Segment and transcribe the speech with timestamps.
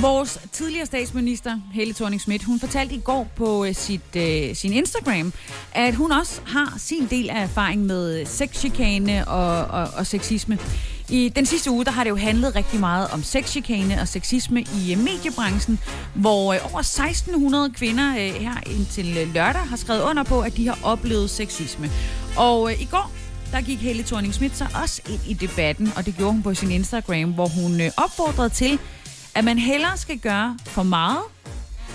[0.00, 4.72] Vores tidligere statsminister, Helle thorning Schmidt, hun fortalte i går på øh, sit, øh, sin
[4.72, 5.32] Instagram,
[5.72, 10.58] at hun også har sin del af erfaring med sexchikane og, og, og sexisme.
[11.08, 14.60] I den sidste uge, der har det jo handlet rigtig meget om sexchikane og sexisme
[14.60, 15.78] i øh, mediebranchen,
[16.14, 19.04] hvor øh, over 1600 kvinder her indtil
[19.34, 21.90] lørdag har skrevet under på, at de har oplevet sexisme.
[22.36, 23.10] Og i går,
[23.52, 26.54] der gik Helle thorning Schmidt så også ind i debatten, og det gjorde hun på
[26.54, 28.78] sin Instagram, hvor hun opfordrede til,
[29.34, 31.22] at man hellere skal gøre for meget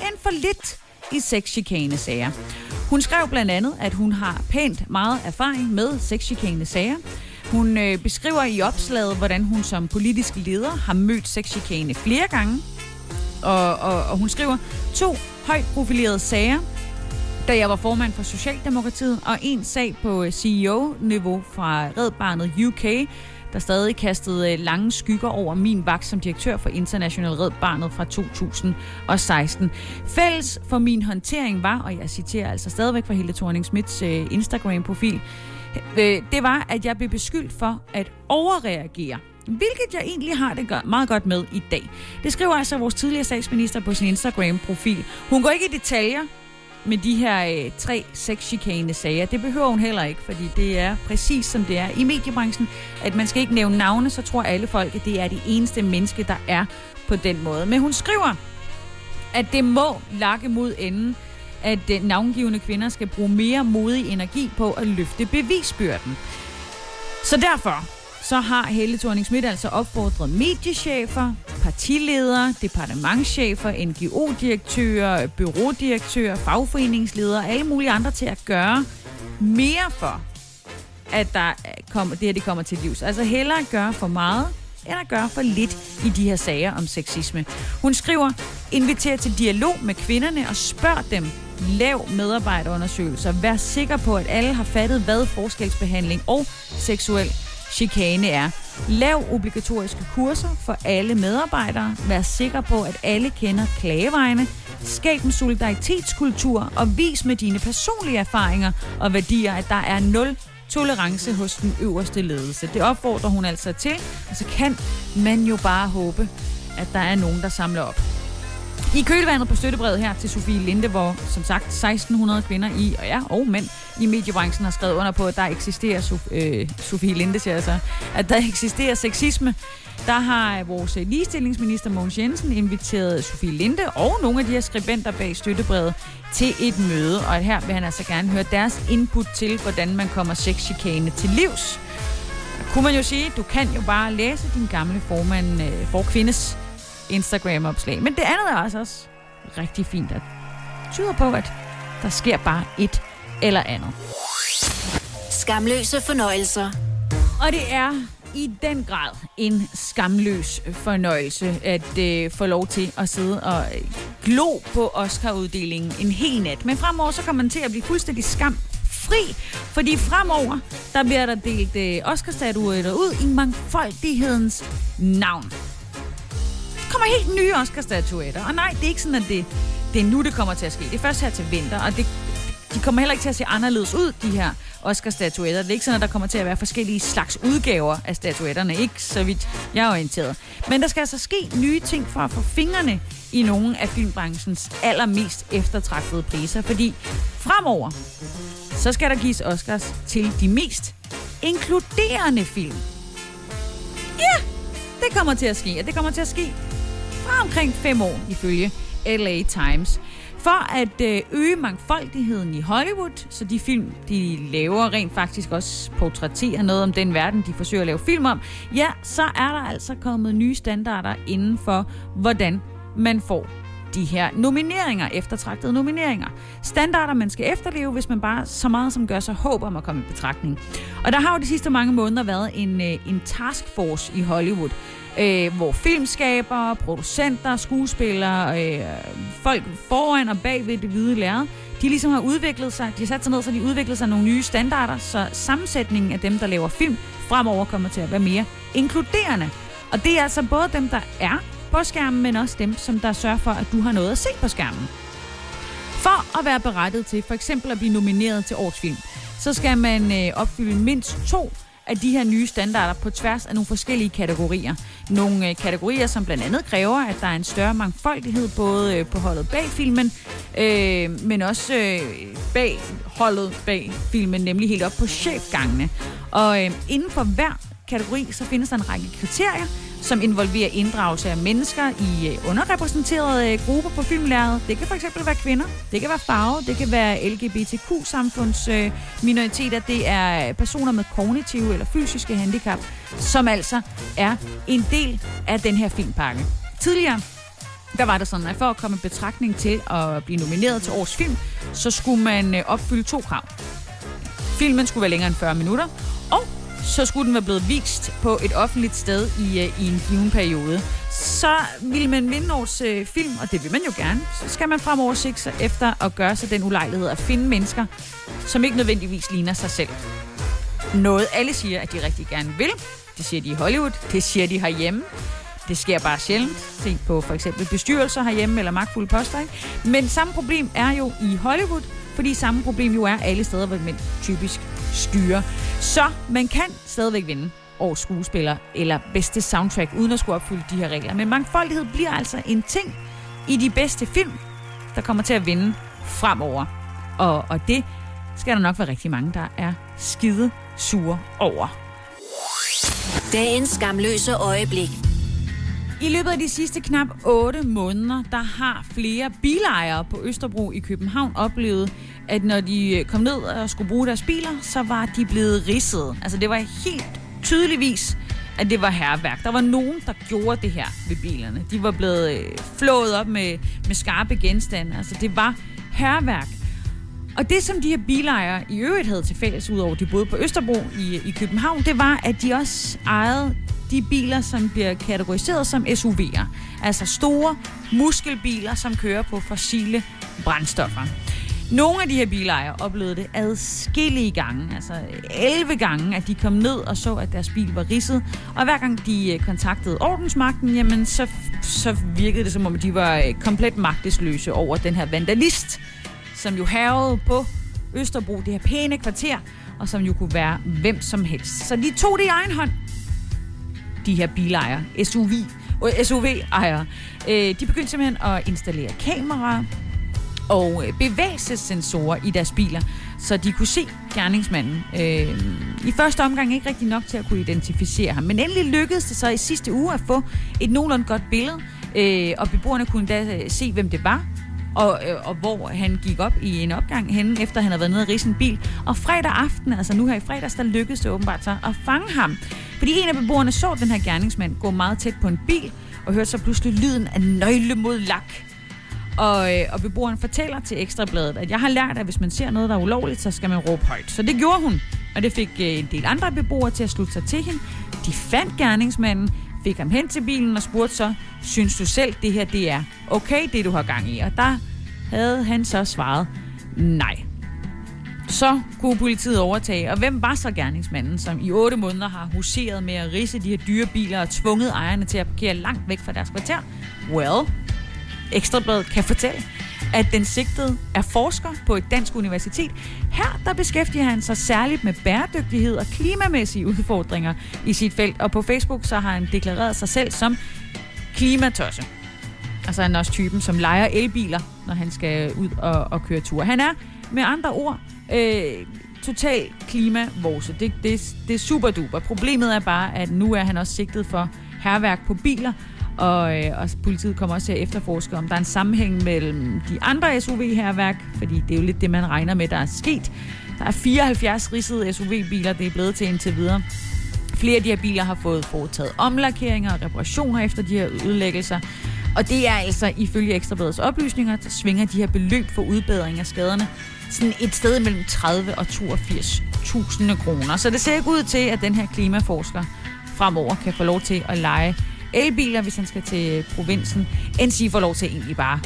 [0.02, 0.80] end for lidt
[1.12, 2.32] i sexchikane-sager.
[2.89, 6.95] Hun skrev blandt andet, at hun har pænt meget erfaring med sexchikane-sager.
[7.52, 12.58] Hun øh, beskriver i opslaget, hvordan hun som politisk leder har mødt sexchikane flere gange.
[13.44, 14.58] Og, og, og hun skriver,
[14.95, 16.59] to højt profilerede sager,
[17.47, 22.52] da jeg var formand for Socialdemokratiet, og en sag på øh, CEO-niveau fra Red Barnet
[22.67, 23.09] UK,
[23.58, 27.91] der stadig kastede øh, lange skygger over min vagt som direktør for International Red Barnet
[27.91, 29.72] fra 2016.
[30.05, 34.28] Fælles for min håndtering var, og jeg citerer altså stadigvæk fra Hilde thorning Smiths øh,
[34.31, 35.22] Instagram-profil,
[35.97, 40.81] øh, det var, at jeg blev beskyldt for at overreagere hvilket jeg egentlig har det
[40.85, 41.89] meget godt med i dag.
[42.23, 45.05] Det skriver altså vores tidligere statsminister på sin Instagram-profil.
[45.30, 46.22] Hun går ikke i detaljer,
[46.88, 49.26] med de her øh, tre sexchikane sager.
[49.26, 52.70] Det behøver hun heller ikke, fordi det er præcis som det er i mediebranchen,
[53.04, 55.82] at man skal ikke nævne navne, så tror alle folk, at det er det eneste
[55.82, 56.66] menneske, der er
[57.08, 57.66] på den måde.
[57.66, 58.36] Men hun skriver,
[59.34, 61.16] at det må lakke mod enden,
[61.64, 66.18] at øh, navngivende kvinder skal bruge mere modig energi på at løfte bevisbyrden.
[67.24, 67.97] Så derfor
[68.30, 71.34] så har Helle thorning Schmidt altså opfordret mediechefer,
[71.64, 78.86] partiledere, departementchefer, NGO-direktører, byrådirektører, fagforeningsledere og alle mulige andre til at gøre
[79.40, 80.22] mere for,
[81.12, 81.54] at der
[81.92, 83.02] kommer, det her det kommer til livs.
[83.02, 84.48] Altså hellere gøre for meget,
[84.86, 87.46] end at gøre for lidt i de her sager om sexisme.
[87.82, 88.32] Hun skriver,
[88.72, 91.26] inviter til dialog med kvinderne og spørg dem,
[91.70, 93.32] lav medarbejderundersøgelser.
[93.32, 96.46] Vær sikker på, at alle har fattet, hvad forskelsbehandling og
[96.78, 97.34] seksuel
[97.72, 98.50] chikane er.
[98.89, 101.95] Lav obligatoriske kurser for alle medarbejdere.
[102.07, 104.47] Vær sikker på, at alle kender klagevejene.
[104.83, 110.38] Skab en solidaritetskultur og vis med dine personlige erfaringer og værdier, at der er nul
[110.69, 112.69] tolerance hos den øverste ledelse.
[112.73, 113.94] Det opfordrer hun altså til,
[114.29, 114.78] og så kan
[115.16, 116.29] man jo bare håbe,
[116.78, 118.16] at der er nogen, der samler op.
[118.96, 123.06] I kølvandet på støttebrevet her til Sofie Linde, hvor som sagt 1600 kvinder i, og
[123.06, 123.70] ja, og mænd
[124.02, 127.80] i mediebranchen har skrevet under på, at der eksisterer, Sof- øh, Sofie Linde siger altså,
[128.16, 129.56] at der eksisterer sexisme.
[130.06, 134.52] Der har øh, vores øh, ligestillingsminister Mogens Jensen inviteret Sofie Linde og nogle af de
[134.52, 135.94] her skribenter bag støttebrevet
[136.34, 140.08] til et møde, og her vil han altså gerne høre deres input til, hvordan man
[140.08, 141.80] kommer sexchikane til livs.
[142.74, 146.58] Kunne man jo sige, du kan jo bare læse din gamle formand øh, for kvindes
[147.09, 148.01] Instagram-opslag.
[148.03, 149.07] Men det andet er altså også
[149.57, 150.22] rigtig fint, at
[150.94, 151.53] tyder på, at
[152.01, 153.01] der sker bare et
[153.41, 153.90] eller andet.
[155.31, 156.72] Skamløse fornøjelser.
[157.41, 158.01] Og det er
[158.35, 163.66] i den grad en skamløs fornøjelse at øh, få lov til at sidde og
[164.25, 166.66] glo på Oscar-uddelingen en hel nat.
[166.66, 168.57] Men fremover så kommer man til at blive fuldstændig skam
[168.91, 170.59] fri, fordi fremover
[170.94, 174.63] der bliver der delt øh, Oscar-statuetter ud i mangfoldighedens
[174.97, 175.51] navn
[176.92, 178.46] kommer helt nye Oscar-statuetter.
[178.46, 179.46] Og nej, det er ikke sådan, at det,
[179.94, 180.84] det er nu, det kommer til at ske.
[180.84, 182.06] Det er først her til vinter, og det,
[182.74, 184.50] de kommer heller ikke til at se anderledes ud, de her
[184.81, 185.62] Oscar-statuetter.
[185.62, 188.76] Det er ikke sådan, at der kommer til at være forskellige slags udgaver af statuetterne.
[188.76, 190.36] Ikke så vidt jeg er orienteret.
[190.70, 194.72] Men der skal altså ske nye ting for at få fingrene i nogle af filmbranchens
[194.84, 196.61] allermest eftertragtede priser.
[196.61, 196.94] Fordi
[197.38, 197.91] fremover,
[198.76, 200.96] så skal der gives Oscars til de mest
[201.41, 202.76] inkluderende film.
[204.20, 204.41] Ja,
[205.00, 206.53] det kommer til at ske, og det kommer til at ske
[207.28, 208.72] fra omkring fem år, ifølge
[209.06, 210.02] LA Times.
[210.38, 215.91] For at øh, øge mangfoldigheden i Hollywood, så de film, de laver, rent faktisk også
[215.91, 218.40] portrætterer noget om den verden, de forsøger at lave film om,
[218.76, 222.62] ja, så er der altså kommet nye standarder inden for, hvordan
[222.97, 223.47] man får
[223.94, 226.28] de her nomineringer, eftertragtede nomineringer.
[226.64, 229.84] Standarder, man skal efterleve, hvis man bare så meget som gør sig håb om at
[229.84, 230.59] komme i betragtning.
[231.06, 234.70] Og der har jo de sidste mange måneder været en, øh, en taskforce i Hollywood,
[235.19, 238.85] øh, hvor filmskabere, producenter, skuespillere, øh,
[239.41, 241.47] folk foran og bag ved det hvide lærred,
[241.81, 244.25] de ligesom har udviklet sig, de har sat sig ned, så de udviklet sig nogle
[244.25, 246.97] nye standarder, så sammensætningen af dem, der laver film,
[247.28, 249.49] fremover kommer til at være mere inkluderende.
[249.91, 253.13] Og det er altså både dem, der er på skærmen, men også dem, som der
[253.13, 254.87] sørger for, at du har noget at se på skærmen.
[255.91, 258.98] For at være berettet til for eksempel at blive nomineret til årets film,
[259.39, 261.51] så skal man øh, opfylde mindst to
[261.88, 264.75] af de her nye standarder på tværs af nogle forskellige kategorier.
[265.10, 269.05] Nogle øh, kategorier, som blandt andet kræver, at der er en større mangfoldighed både øh,
[269.05, 270.12] på holdet bag filmen,
[270.57, 272.01] øh, men også øh,
[272.53, 275.89] bag holdet bag filmen, nemlig helt op på chefgangene.
[276.31, 279.65] Og øh, inden for hver kategori, så findes der en række kriterier,
[280.01, 284.62] som involverer inddragelse af mennesker i øh, underrepræsenterede øh, grupper på filmlæret.
[284.67, 288.91] Det kan fx være kvinder, det kan være farve, det kan være LGBTQ-samfunds øh,
[289.24, 292.79] minoriteter, det er personer med kognitive eller fysiske handicap,
[293.17, 293.82] som altså
[294.17, 294.36] er
[294.67, 296.46] en del af den her filmpakke.
[296.79, 297.22] Tidligere
[297.98, 300.94] der var det sådan, at for at komme i betragtning til at blive nomineret til
[300.94, 301.38] årets film,
[301.74, 303.44] så skulle man opfylde to krav.
[304.60, 305.88] Filmen skulle være længere end 40 minutter,
[306.32, 306.57] og
[306.88, 310.31] så skulle den være blevet vist på et offentligt sted i, øh, i en given
[310.31, 310.81] periode.
[311.12, 314.69] Så vil man vinde års øh, film, og det vil man jo gerne, så skal
[314.69, 317.86] man fremover sigte sig efter at gøre sig den ulejlighed at finde mennesker,
[318.45, 319.89] som ikke nødvendigvis ligner sig selv.
[320.95, 322.69] Noget alle siger, at de rigtig gerne vil.
[323.17, 325.03] Det siger de i Hollywood, det siger de herhjemme.
[325.67, 326.57] Det sker bare sjældent.
[326.60, 329.39] Se på for eksempel bestyrelser herhjemme eller magtfulde poster.
[329.39, 329.53] Ikke?
[329.86, 331.81] Men samme problem er jo i Hollywood,
[332.15, 334.60] fordi samme problem jo er alle steder, hvor mænd typisk
[334.93, 335.41] styrer.
[335.79, 340.75] Så man kan stadigvæk vinde årets skuespiller eller bedste soundtrack, uden at skulle opfylde de
[340.75, 341.13] her regler.
[341.13, 342.96] Men mangfoldighed bliver altså en ting
[343.48, 344.32] i de bedste film,
[344.96, 345.74] der kommer til at vinde
[346.06, 346.65] fremover.
[347.20, 347.84] Og, og det
[348.36, 351.77] skal der nok være rigtig mange, der er skide sure over.
[353.32, 354.89] Dagens skamløse øjeblik.
[356.01, 360.80] I løbet af de sidste knap 8 måneder, der har flere bilejere på Østerbro i
[360.80, 361.94] København oplevet,
[362.27, 365.68] at når de øh, kom ned og skulle bruge deres biler, så var de blevet
[365.68, 366.18] ridset.
[366.22, 368.18] Altså det var helt tydeligvis,
[368.60, 369.44] at det var herværk.
[369.44, 371.65] Der var nogen, der gjorde det her ved bilerne.
[371.72, 372.46] De var blevet øh,
[372.77, 374.98] flået op med, med skarpe genstande.
[374.98, 375.56] Altså det var
[375.91, 376.48] herværk.
[377.38, 380.38] Og det, som de her bilejere i øvrigt havde til fælles, udover de boede på
[380.38, 383.56] Østerbro i, i København, det var, at de også ejede
[383.91, 386.46] de biler, som bliver kategoriseret som SUV'er.
[386.84, 387.56] Altså store
[387.94, 390.03] muskelbiler, som kører på fossile
[390.44, 391.01] brændstoffer.
[391.72, 394.93] Nogle af de her bilejere oplevede det adskillige gange, altså
[395.31, 398.24] 11 gange, at de kom ned og så, at deres bil var ridset.
[398.55, 401.27] Og hver gang de øh, kontaktede ordensmagten, jamen så,
[401.62, 405.79] så virkede det som om, de var øh, komplet magtesløse over den her vandalist,
[406.36, 407.46] som jo havede på
[407.93, 409.38] Østerbro, det her pæne kvarter,
[409.79, 411.67] og som jo kunne være hvem som helst.
[411.67, 412.70] Så de tog det i egen hånd,
[414.05, 415.31] de her bilejere, SUV,
[415.86, 416.86] øh, SUV-ejere.
[417.27, 419.63] De begyndte simpelthen at installere kameraer,
[420.50, 422.82] og øh, bevægelsessensorer i deres biler,
[423.20, 424.84] så de kunne se gerningsmanden.
[424.96, 429.05] Øh, I første omgang ikke rigtig nok til at kunne identificere ham, men endelig lykkedes
[429.05, 430.24] det så i sidste uge at få
[430.62, 431.58] et nogenlunde godt billede,
[431.96, 434.25] øh, og beboerne kunne da øh, se, hvem det var,
[434.75, 437.91] og, øh, og hvor han gik op i en opgang henne, efter han havde været
[437.91, 438.60] nede og en bil.
[438.86, 442.13] Og fredag aften, altså nu her i fredags, der lykkedes det åbenbart så at fange
[442.13, 442.38] ham.
[442.77, 445.72] Fordi en af beboerne så den her gerningsmand gå meget tæt på en bil,
[446.05, 448.34] og hørte så pludselig lyden af nøgle mod lak.
[449.17, 452.50] Og, øh, og beboeren fortæller til Ekstrabladet, at jeg har lært, at hvis man ser
[452.50, 454.12] noget, der er ulovligt, så skal man råbe højt.
[454.12, 454.82] Så det gjorde hun,
[455.15, 457.60] og det fik øh, en del andre beboere til at slutte sig til hende.
[458.06, 459.30] De fandt gerningsmanden,
[459.63, 462.84] fik ham hen til bilen og spurgte så, synes du selv, det her det er
[463.12, 464.20] okay, det du har gang i?
[464.20, 464.58] Og der
[465.10, 466.27] havde han så svaret,
[466.75, 467.24] nej.
[468.30, 472.84] Så kunne politiet overtage, og hvem var så gerningsmanden, som i otte måneder har huseret
[472.84, 476.00] med at rise de her dyre biler og tvunget ejerne til at parkere langt væk
[476.00, 476.58] fra deres kvarter?
[477.13, 477.48] Well,
[478.31, 479.43] Ekstrabladet kan fortælle,
[479.93, 482.72] at den sigtede er forsker på et dansk universitet.
[483.12, 487.34] Her der beskæftiger han sig særligt med bæredygtighed og klimamæssige udfordringer
[487.65, 490.38] i sit felt, og på Facebook så har han deklareret sig selv som
[491.15, 491.84] klimatosse.
[492.67, 496.19] Altså han er også typen, som leger elbiler, når han skal ud og, og køre
[496.19, 496.43] tur.
[496.43, 496.74] Han er
[497.12, 497.79] med andre ord
[498.13, 498.65] øh,
[499.03, 500.55] total klimavorse.
[500.60, 502.00] Det, det, det er super duper.
[502.00, 504.29] Problemet er bare, at nu er han også sigtet for
[504.62, 505.53] herværk på biler,
[505.98, 509.62] og, øh, og politiet kommer også til at efterforske, om der er en sammenhæng mellem
[509.70, 513.12] de andre SUV-herværk, fordi det er jo lidt det, man regner med, der er sket.
[513.60, 516.62] Der er 74 ridsede SUV-biler, det er blevet til indtil videre.
[517.34, 521.60] Flere af de her biler har fået foretaget omlakeringer og reparationer efter de her ødelæggelser.
[522.16, 526.27] Og det er altså ifølge Ekstrabladets oplysninger, der svinger de her beløb for udbedring af
[526.27, 526.68] skaderne
[527.10, 530.58] sådan et sted mellem 30 og 82.000 kroner.
[530.58, 532.63] Så det ser ikke ud til, at den her klimaforsker
[533.16, 534.75] fremover kan få lov til at lege
[535.14, 537.08] elbiler, hvis han skal til provinsen,
[537.42, 538.60] end sige får lov til egentlig bare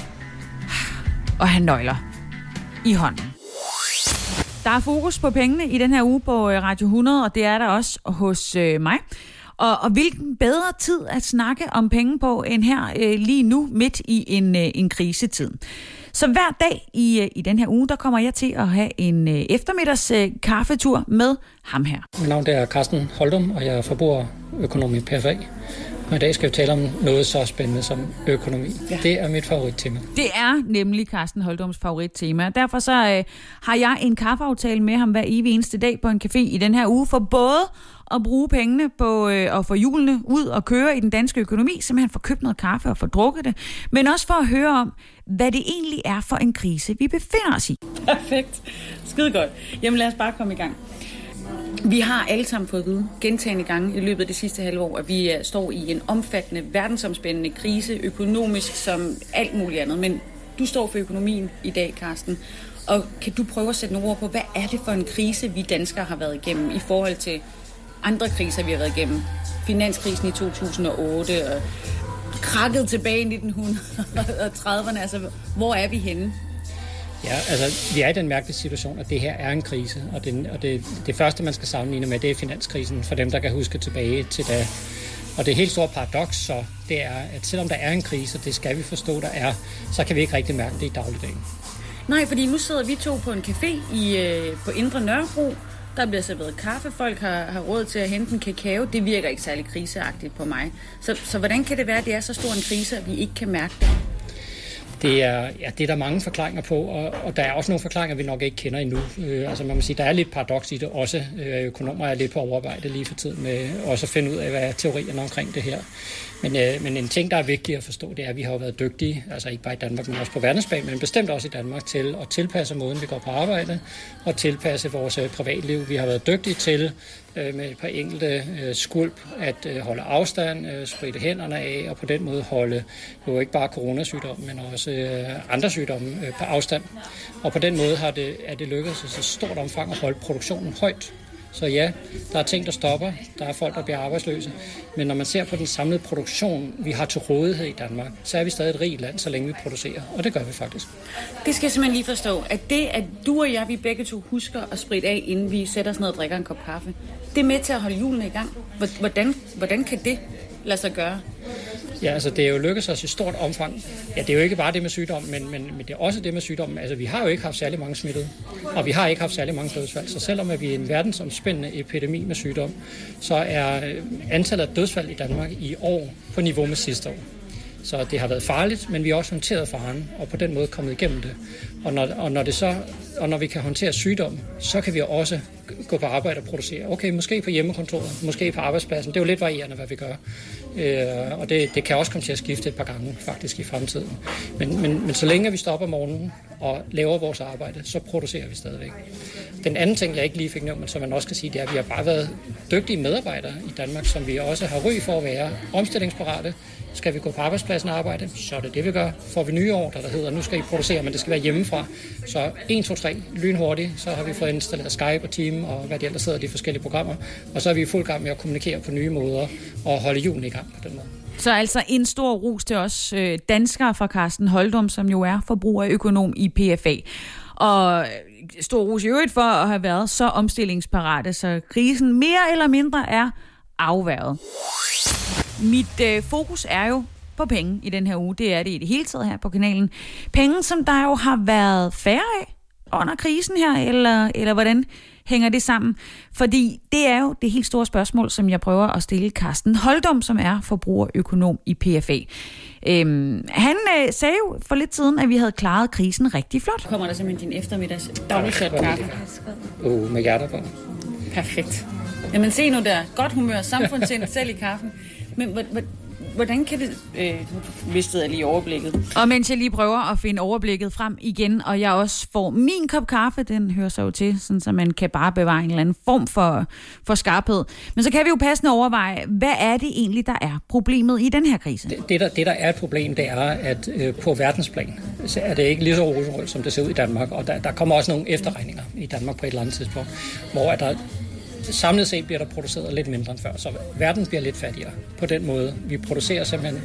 [1.41, 1.95] at have nøgler
[2.86, 3.25] i hånden.
[4.63, 7.45] Der er fokus på pengene i den her uge på øh, Radio 100, og det
[7.45, 8.98] er der også hos øh, mig.
[9.57, 13.69] Og, og hvilken bedre tid at snakke om penge på end her øh, lige nu
[13.71, 15.51] midt i en, øh, en krisetid.
[16.13, 18.89] Så hver dag i, øh, i den her uge, der kommer jeg til at have
[18.98, 22.00] en øh, eftermiddags øh, kaffetur med ham her.
[22.19, 25.38] Mit navn er Carsten Holdum, og jeg er forbrugerøkonom i PFA.
[26.11, 28.69] Og i dag skal vi tale om noget så spændende som økonomi.
[28.89, 28.99] Ja.
[29.03, 29.99] Det er mit favorittema.
[30.15, 32.49] Det er nemlig Carsten Holdums favorittema.
[32.55, 33.23] Derfor så øh,
[33.63, 36.75] har jeg en kaffeaftale med ham hver evig eneste dag på en café i den
[36.75, 37.59] her uge, for både
[38.11, 41.77] at bruge pengene på øh, at få hjulene ud og køre i den danske økonomi,
[41.81, 43.57] simpelthen få købt noget kaffe og få drukket det,
[43.91, 44.93] men også for at høre om,
[45.25, 47.75] hvad det egentlig er for en krise, vi befinder os i.
[48.07, 48.61] Perfekt.
[49.05, 49.49] Skide godt.
[49.81, 50.75] Jamen lad os bare komme i gang.
[51.86, 54.79] Vi har alle sammen fået at vide gentagende gange i løbet af det sidste halve
[54.79, 60.00] år, at vi øh, står i en omfattende, verdensomspændende krise, økonomisk som alt muligt andet.
[60.00, 60.22] Men
[60.60, 62.39] du står for økonomien i dag, Karsten.
[62.88, 65.53] Og kan du prøve at sætte nogle ord på, hvad er det for en krise,
[65.53, 67.41] vi danskere har været igennem i forhold til
[68.03, 69.22] andre kriser, vi har været igennem?
[69.67, 71.62] Finanskrisen i 2008, og
[72.41, 75.00] krakket tilbage i 1930'erne.
[75.00, 75.20] Altså,
[75.58, 76.34] hvor er vi henne?
[77.23, 80.25] Ja, altså vi er i den mærkelige situation, at det her er en krise, og,
[80.25, 83.39] den, og det, det første, man skal sammenligne med, det er finanskrisen, for dem, der
[83.39, 84.67] kan huske tilbage til da.
[85.37, 88.45] Og det helt store paradoks så, det er, at selvom der er en krise, og
[88.45, 89.53] det skal vi forstå, der er,
[89.93, 91.37] så kan vi ikke rigtig mærke det i dagligdagen.
[92.07, 95.55] Nej, fordi nu sidder vi to på en café i, øh, på Indre Nørrebro,
[95.97, 98.85] der bliver serveret kaffe, folk har, har råd til at hente en kakao.
[98.85, 100.71] Det virker ikke særlig kriseagtigt på mig.
[101.01, 103.15] Så, så hvordan kan det være, at det er så stor en krise, at vi
[103.15, 104.10] ikke kan mærke det?
[105.01, 107.81] Det er, ja, det er der mange forklaringer på, og, og der er også nogle
[107.81, 109.00] forklaringer, vi nok ikke kender endnu.
[109.17, 111.24] Øh, altså man må sige, der er lidt paradoks i det også.
[111.39, 114.50] Øh, økonomer er lidt på overarbejde lige for tiden med også at finde ud af,
[114.50, 115.77] hvad er teorierne omkring det her.
[116.43, 118.58] Men, øh, men en ting, der er vigtig at forstå, det er, at vi har
[118.58, 121.51] været dygtige, altså ikke bare i Danmark, men også på verdensplan, men bestemt også i
[121.53, 123.79] Danmark, til at tilpasse måden, vi går på arbejde,
[124.25, 125.89] og tilpasse vores øh, privatliv.
[125.89, 126.91] Vi har været dygtige til
[127.35, 131.88] øh, med et par enkelte øh, skulp at øh, holde afstand, øh, spritte hænderne af,
[131.89, 132.83] og på den måde holde
[133.27, 136.83] jo ikke bare coronasygdommen, men også øh, andre sygdomme øh, på afstand.
[137.43, 140.19] Og på den måde har det, er det lykkedes i så stort omfang at holde
[140.19, 141.13] produktionen højt.
[141.51, 141.91] Så ja,
[142.31, 143.12] der er ting, der stopper.
[143.39, 144.51] Der er folk, der bliver arbejdsløse.
[144.98, 148.38] Men når man ser på den samlede produktion, vi har til rådighed i Danmark, så
[148.38, 150.01] er vi stadig et rigt land, så længe vi producerer.
[150.17, 150.88] Og det gør vi faktisk.
[151.46, 152.43] Det skal jeg simpelthen lige forstå.
[152.50, 155.65] At det, at du og jeg, vi begge to husker at spritte af, inden vi
[155.65, 156.93] sætter os ned og drikker en kop kaffe,
[157.36, 158.50] det er med til at holde julen i gang.
[159.00, 160.20] Hvordan, hvordan kan det
[160.65, 161.22] lade sig gøre?
[162.03, 163.84] Ja, altså det er jo lykkedes os i stort omfang.
[164.17, 166.20] Ja, det er jo ikke bare det med sygdom, men, men, men det er også
[166.20, 166.77] det med sygdommen.
[166.77, 168.29] Altså vi har jo ikke haft særlig mange smittede,
[168.75, 170.08] og vi har ikke haft særlig mange dødsfald.
[170.08, 172.74] Så selvom at vi er en verdensomspændende epidemi med sygdom,
[173.20, 177.15] så er øh, antallet af dødsfald i Danmark i år på niveau med sidste år.
[177.84, 180.67] Så det har været farligt, men vi har også håndteret faren, og på den måde
[180.67, 181.36] kommet igennem det.
[181.86, 182.75] Og når, og når, det så,
[183.17, 185.39] og når vi kan håndtere sygdom, så kan vi også
[185.88, 186.88] gå på arbejde og producere.
[186.88, 189.13] Okay, måske på hjemmekontoret, måske på arbejdspladsen.
[189.13, 190.15] Det er jo lidt varierende, hvad vi gør.
[190.75, 193.63] Øh, og det, det kan også komme til at skifte et par gange faktisk i
[193.63, 194.17] fremtiden.
[194.59, 198.55] Men, men, men så længe vi stopper morgenen og laver vores arbejde, så producerer vi
[198.55, 198.91] stadigvæk.
[199.63, 201.61] Den anden ting, jeg ikke lige fik nævnt, men som man også kan sige, det
[201.61, 202.29] er, at vi har bare været
[202.71, 206.53] dygtige medarbejdere i Danmark, som vi også har ry for at være omstillingsparate.
[206.93, 209.12] Skal vi gå på arbejdspladsen og arbejde, så er det det, vi gør.
[209.19, 211.86] Får vi nye ordre, der hedder, nu skal I producere, men det skal være hjemmefra.
[212.27, 216.00] Så 1, 2, 3, lynhurtigt, så har vi fået installeret Skype og Team og hvad
[216.00, 217.15] det ellers hedder, de forskellige programmer.
[217.55, 219.48] Og så er vi i fuld gang med at kommunikere på nye måder
[219.86, 221.07] og holde julen i gang på den måde.
[221.38, 225.39] Så altså en stor rus til os øh, danskere fra Carsten Holdum, som jo er
[225.48, 226.95] forbrugerøkonom i PFA.
[227.55, 228.07] Og øh,
[228.62, 233.10] stor rus i øvrigt for at have været så omstillingsparate, så krisen mere eller mindre
[233.10, 233.29] er
[233.79, 234.39] afværget.
[235.61, 237.03] Mit øh, fokus er jo
[237.37, 238.35] på penge i den her uge.
[238.35, 239.89] Det er det i det hele taget her på kanalen.
[240.33, 242.55] Penge, som der jo har været færre af
[242.93, 244.85] under krisen her, eller, eller hvordan
[245.25, 245.95] hænger det sammen?
[246.33, 250.21] Fordi det er jo det helt store spørgsmål, som jeg prøver at stille Carsten Holdum,
[250.21, 252.17] som er forbrugerøkonom i PFA.
[252.87, 256.87] Øhm, han øh, sagde jo for lidt siden, at vi havde klaret krisen rigtig flot.
[256.89, 259.05] Kommer der simpelthen din eftermiddags dagligshot kaffe?
[259.83, 260.57] Uh, med hjerter på.
[261.33, 261.85] Perfekt.
[262.33, 262.97] Jamen se nu der.
[263.15, 264.91] Godt humør, samfundssind, selv i kaffen.
[265.35, 265.57] Men
[266.35, 266.97] hvordan kan det...
[267.17, 267.35] Øh,
[267.93, 269.13] mistede jeg lige overblikket.
[269.15, 272.88] Og mens jeg lige prøver at finde overblikket frem igen, og jeg også får min
[272.88, 275.81] kop kaffe, den hører sig jo til, sådan, så man kan bare bevare en eller
[275.81, 276.65] anden form for,
[277.07, 277.63] for skarphed.
[277.95, 281.29] Men så kan vi jo passende overveje, hvad er det egentlig, der er problemet i
[281.29, 281.89] den her krise?
[281.89, 285.39] Det, det, der, det der er et problem, det er, at øh, på verdensplan så
[285.39, 287.31] er det ikke lige så rosenrødt, som det ser ud i Danmark.
[287.31, 290.09] Og der, der kommer også nogle efterregninger i Danmark på et eller andet tidspunkt,
[290.53, 290.95] hvor der
[291.63, 295.25] samlet set bliver der produceret lidt mindre end før, så verden bliver lidt fattigere på
[295.25, 295.73] den måde.
[295.85, 296.81] Vi producerer simpelthen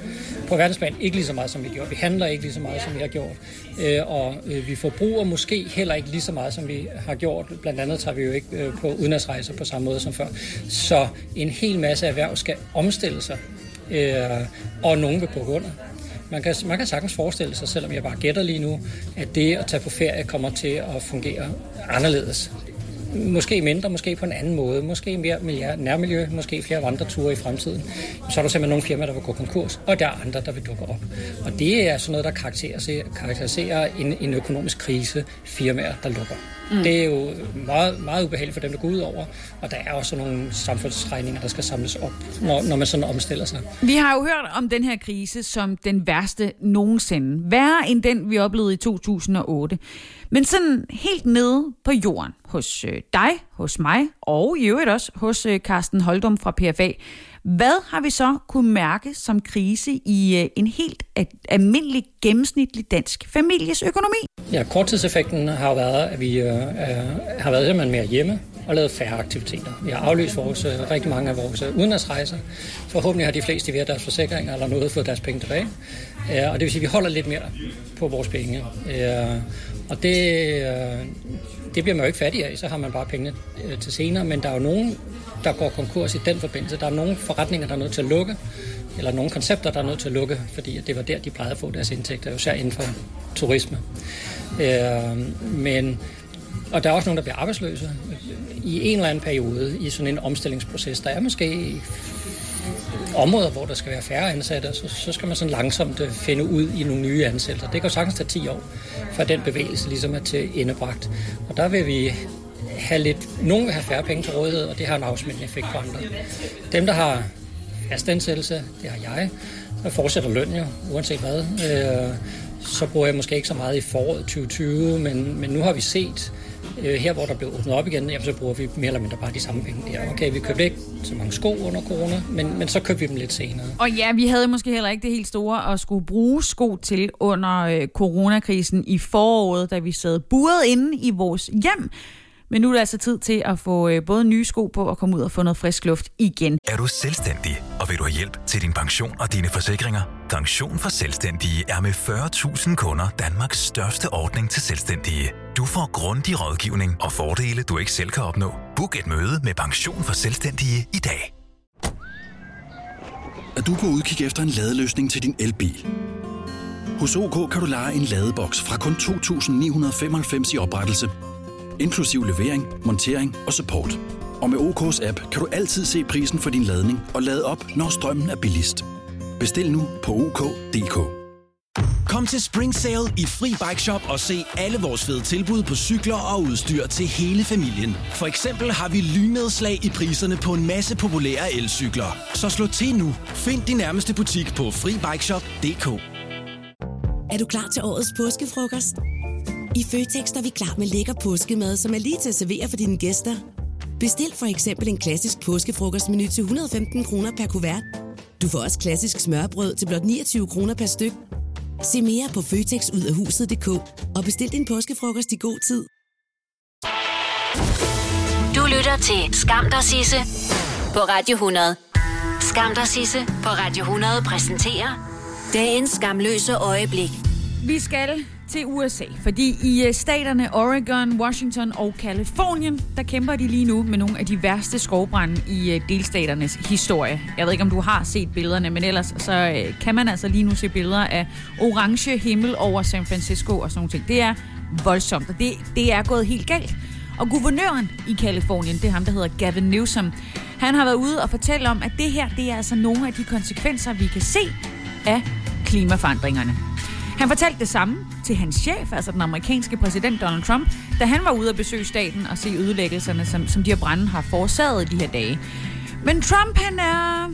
[0.48, 1.90] på verdensplan ikke lige så meget, som vi gjorde.
[1.90, 3.36] Vi handler ikke lige så meget, som vi har gjort.
[3.80, 7.46] Øh, og øh, vi forbruger måske heller ikke lige så meget, som vi har gjort.
[7.62, 10.26] Blandt andet tager vi jo ikke øh, på udenrigsrejser på samme måde som før.
[10.68, 13.38] Så en hel masse erhverv skal omstille sig,
[14.82, 15.70] og nogen vil gå under.
[16.30, 18.80] Man kan, man kan sagtens forestille sig, selvom jeg bare gætter lige nu,
[19.16, 21.48] at det at tage på ferie kommer til at fungere
[21.88, 22.50] anderledes.
[23.24, 24.82] Måske mindre, måske på en anden måde.
[24.82, 27.82] Måske mere nærmiljø, måske flere vandreture i fremtiden.
[28.30, 30.52] Så er der simpelthen nogle firmaer, der vil gå konkurs, og der er andre, der
[30.52, 31.00] vil dukke op.
[31.44, 36.34] Og det er sådan noget, der karakteriserer, karakteriserer en, en økonomisk krise, firmaer, der lukker.
[36.70, 36.82] Mm.
[36.82, 37.30] Det er jo
[37.66, 39.24] meget, meget ubehageligt for dem, der går ud over,
[39.62, 43.44] og der er også nogle samfundsregninger, der skal samles op, når, når man sådan omstiller
[43.44, 43.60] sig.
[43.82, 47.50] Vi har jo hørt om den her krise som den værste nogensinde.
[47.50, 49.78] Værre end den, vi oplevede i 2008.
[50.30, 55.12] Men sådan helt nede på jorden, hos øh, dig, hos mig, og i øvrigt også
[55.14, 56.92] hos øh, Carsten Holdum fra PFA,
[57.42, 61.02] hvad har vi så kunne mærke som krise i øh, en helt
[61.48, 64.16] almindelig gennemsnitlig dansk families økonomi?
[64.52, 66.52] Ja, korttidseffekten har været, at vi øh,
[67.38, 69.72] har været simpelthen mere hjemme og lavet færre aktiviteter.
[69.84, 72.36] Vi har aflyst vores, øh, rigtig mange af vores øh, udenlandsrejser.
[72.88, 75.66] Forhåbentlig har de fleste ved deres forsikringer eller noget fået deres penge tilbage.
[76.32, 77.42] Øh, og det vil sige, at vi holder lidt mere
[77.98, 78.64] på vores penge.
[78.88, 79.36] Øh,
[79.88, 81.06] og det, øh,
[81.74, 83.32] det bliver man jo ikke fattig af, så har man bare pengene
[83.64, 84.24] øh, til senere.
[84.24, 84.98] Men der er jo nogen,
[85.44, 86.76] der går konkurs i den forbindelse.
[86.76, 88.36] Der er nogle forretninger, der er nødt til at lukke,
[88.98, 91.52] eller nogle koncepter, der er nødt til at lukke, fordi det var der, de plejede
[91.52, 92.90] at få deres indtægter, jo særligt inden for
[93.34, 93.78] turisme.
[94.60, 96.00] Øh, men,
[96.72, 97.90] og der er også nogen, der bliver arbejdsløse
[98.64, 101.00] i en eller anden periode i sådan en omstillingsproces.
[101.00, 101.74] Der er måske
[103.16, 106.44] områder, hvor der skal være færre ansatte, så, så skal man sådan langsomt øh, finde
[106.44, 107.70] ud i nogle nye ansættelser.
[107.70, 108.62] Det kan jo sagtens tage 10 år,
[109.12, 111.10] før den bevægelse ligesom er til endebragt.
[111.48, 112.12] Og der vil vi
[112.78, 115.66] have lidt, nogen vil have færre penge til rådighed, og det har en afsmittende effekt
[115.72, 115.98] på andre.
[116.72, 117.22] Dem, der har
[117.90, 119.30] fast ansættelse, det har jeg,
[119.82, 121.38] så fortsætter løn jo, uanset hvad.
[121.38, 122.14] Øh,
[122.66, 125.80] så bruger jeg måske ikke så meget i foråret 2020, men, men nu har vi
[125.80, 126.32] set,
[126.78, 129.16] øh, her hvor der blev åbnet op igen, jamen, så bruger vi mere eller mindre
[129.16, 130.10] bare de samme penge der.
[130.10, 133.16] Okay, vi købte ikke så mange sko under corona, men, men så købte vi dem
[133.16, 133.66] lidt senere.
[133.78, 137.10] Og ja, vi havde måske heller ikke det helt store at skulle bruge sko til
[137.20, 141.90] under øh, coronakrisen i foråret, da vi sad buret inde i vores hjem.
[142.50, 144.98] Men nu er det altså tid til at få øh, både nye sko på og
[144.98, 146.58] komme ud og få noget frisk luft igen.
[146.68, 150.00] Er du selvstændig, og vil du have hjælp til din pension og dine forsikringer?
[150.30, 155.32] Pension for Selvstændige er med 40.000 kunder Danmarks største ordning til selvstændige.
[155.56, 158.54] Du får grundig rådgivning og fordele, du ikke selv kan opnå.
[158.76, 161.34] Book et møde med Pension for Selvstændige i dag.
[163.56, 165.86] Er du på udkig efter en ladeløsning til din elbil?
[167.00, 171.08] Hos OK kan du lege en ladeboks fra kun 2.995 i oprettelse–
[171.80, 173.98] inklusiv levering, montering og support.
[174.40, 177.64] Og med OK's app kan du altid se prisen for din ladning og lade op,
[177.76, 178.84] når strømmen er billigst.
[179.40, 181.26] Bestil nu på OK.dk.
[182.06, 185.74] Kom til Spring Sale i Fri Bike Shop og se alle vores fede tilbud på
[185.74, 187.96] cykler og udstyr til hele familien.
[188.14, 192.16] For eksempel har vi lynedslag i priserne på en masse populære elcykler.
[192.34, 193.14] Så slå til nu.
[193.26, 195.86] Find din nærmeste butik på FriBikeShop.dk.
[197.30, 198.96] Er du klar til årets påskefrokost?
[199.76, 202.76] I Føtex er vi klar med lækker påskemad, som er lige til at servere for
[202.76, 203.34] dine gæster.
[204.00, 207.82] Bestil for eksempel en klassisk påskefrokostmenu til 115 kroner per kuvert.
[208.42, 211.12] Du får også klassisk smørbrød til blot 29 kroner per styk.
[211.82, 213.68] Se mere på føtexudafhuset.dk
[214.16, 215.84] og bestil din påskefrokost i god tid.
[218.56, 220.16] Du lytter til Skam der Sisse
[220.94, 221.76] på Radio 100.
[222.40, 224.90] Skam der Sisse på Radio 100 præsenterer
[225.52, 227.10] dagens skamløse øjeblik.
[227.66, 233.46] Vi skal til USA, fordi i øh, staterne Oregon, Washington og Kalifornien, der kæmper de
[233.46, 237.20] lige nu med nogle af de værste skovbrænde i øh, delstaternes historie.
[237.38, 240.28] Jeg ved ikke, om du har set billederne, men ellers så øh, kan man altså
[240.28, 241.26] lige nu se billeder af
[241.60, 244.08] orange himmel over San Francisco og sådan noget.
[244.08, 244.34] Det er
[244.84, 246.76] voldsomt, og det, det er gået helt galt.
[247.18, 250.12] Og guvernøren i Kalifornien, det er ham, der hedder Gavin Newsom,
[250.58, 253.12] han har været ude og fortælle om, at det her, det er altså nogle af
[253.12, 254.38] de konsekvenser, vi kan se
[255.06, 255.22] af
[255.64, 256.75] klimaforandringerne.
[257.18, 261.24] Han fortalte det samme til hans chef, altså den amerikanske præsident Donald Trump, da han
[261.24, 264.82] var ude at besøge staten og se ødelæggelserne, som, som de her brænde har forårsaget
[264.82, 265.38] i de her dage.
[266.04, 267.30] Men Trump, han er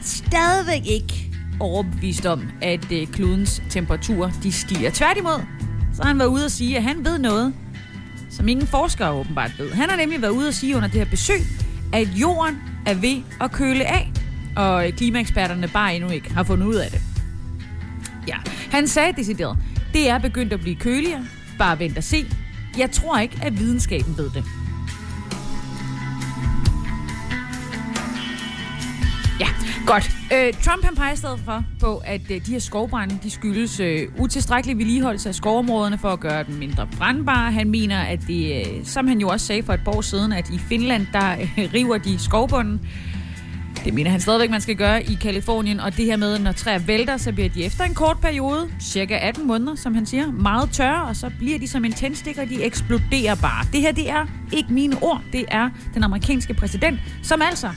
[0.00, 4.90] stadigvæk ikke overbevist om, at øh, klodens temperatur de stiger.
[4.90, 5.40] Tværtimod,
[5.94, 7.54] så har han været ude at sige, at han ved noget,
[8.30, 9.72] som ingen forskere åbenbart ved.
[9.72, 11.40] Han har nemlig været ude at sige under det her besøg,
[11.92, 14.12] at jorden er ved at køle af,
[14.56, 17.00] og klimaeksperterne bare endnu ikke har fundet ud af det.
[18.28, 18.36] Ja,
[18.70, 19.58] han sagde decideret,
[19.92, 21.26] det er begyndt at blive køligere,
[21.58, 22.26] bare vent og se.
[22.78, 24.44] Jeg tror ikke, at videnskaben ved det.
[29.40, 29.48] Ja,
[29.86, 30.10] godt.
[30.32, 34.08] Øh, Trump han peger stedet for på, at øh, de her skovbrænde, de skyldes øh,
[34.18, 37.52] utilstrækkelig vedligeholdelse af skovområderne for at gøre dem mindre brandbare.
[37.52, 40.32] Han mener, at det, øh, som han jo også sagde for et par år siden,
[40.32, 42.80] at i Finland, der øh, river de skovbunden.
[43.84, 45.80] Det mener han stadigvæk, man skal gøre i Kalifornien.
[45.80, 49.18] Og det her med, når træer vælter, så bliver de efter en kort periode, cirka
[49.18, 52.62] 18 måneder, som han siger, meget tørre, og så bliver de som en tændstikker, de
[52.62, 53.66] eksploderer bare.
[53.72, 55.22] Det her, det er ikke mine ord.
[55.32, 57.70] Det er den amerikanske præsident, som altså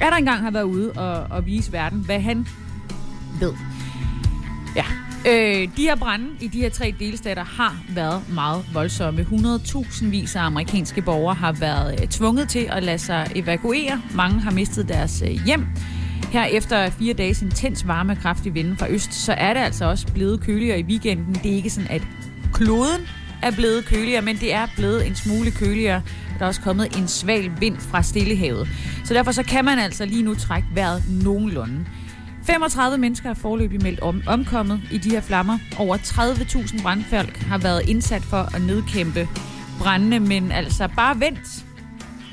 [0.00, 2.46] er der engang har været ude og, og vise verden, hvad han
[3.40, 3.52] ved.
[4.76, 4.84] Ja.
[5.28, 9.26] Øh, de her brænde i de her tre delstater har været meget voldsomme.
[9.30, 14.02] 100.000 vis af amerikanske borgere har været øh, tvunget til at lade sig evakuere.
[14.14, 15.66] Mange har mistet deres øh, hjem.
[16.32, 19.84] Her efter fire dages intens varme og kraftig vind fra øst, så er det altså
[19.84, 21.34] også blevet køligere i weekenden.
[21.34, 22.02] Det er ikke sådan, at
[22.52, 23.00] kloden
[23.42, 26.02] er blevet køligere, men det er blevet en smule køligere.
[26.38, 28.68] Der er også kommet en svag vind fra Stillehavet.
[29.04, 31.84] Så derfor så kan man altså lige nu trække vejret nogenlunde.
[32.46, 35.58] 35 mennesker er forløbig meldt om, omkommet i de her flammer.
[35.78, 39.28] Over 30.000 brandfolk har været indsat for at nedkæmpe
[39.78, 41.64] brændende, men altså bare vent.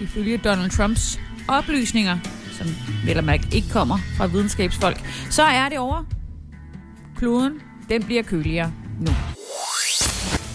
[0.02, 2.18] Ifølge Donald Trumps oplysninger,
[2.52, 2.68] som
[3.06, 6.04] vel og mærke ikke kommer fra videnskabsfolk, så er det over.
[7.18, 7.54] Kloden,
[7.90, 9.12] den bliver køligere nu.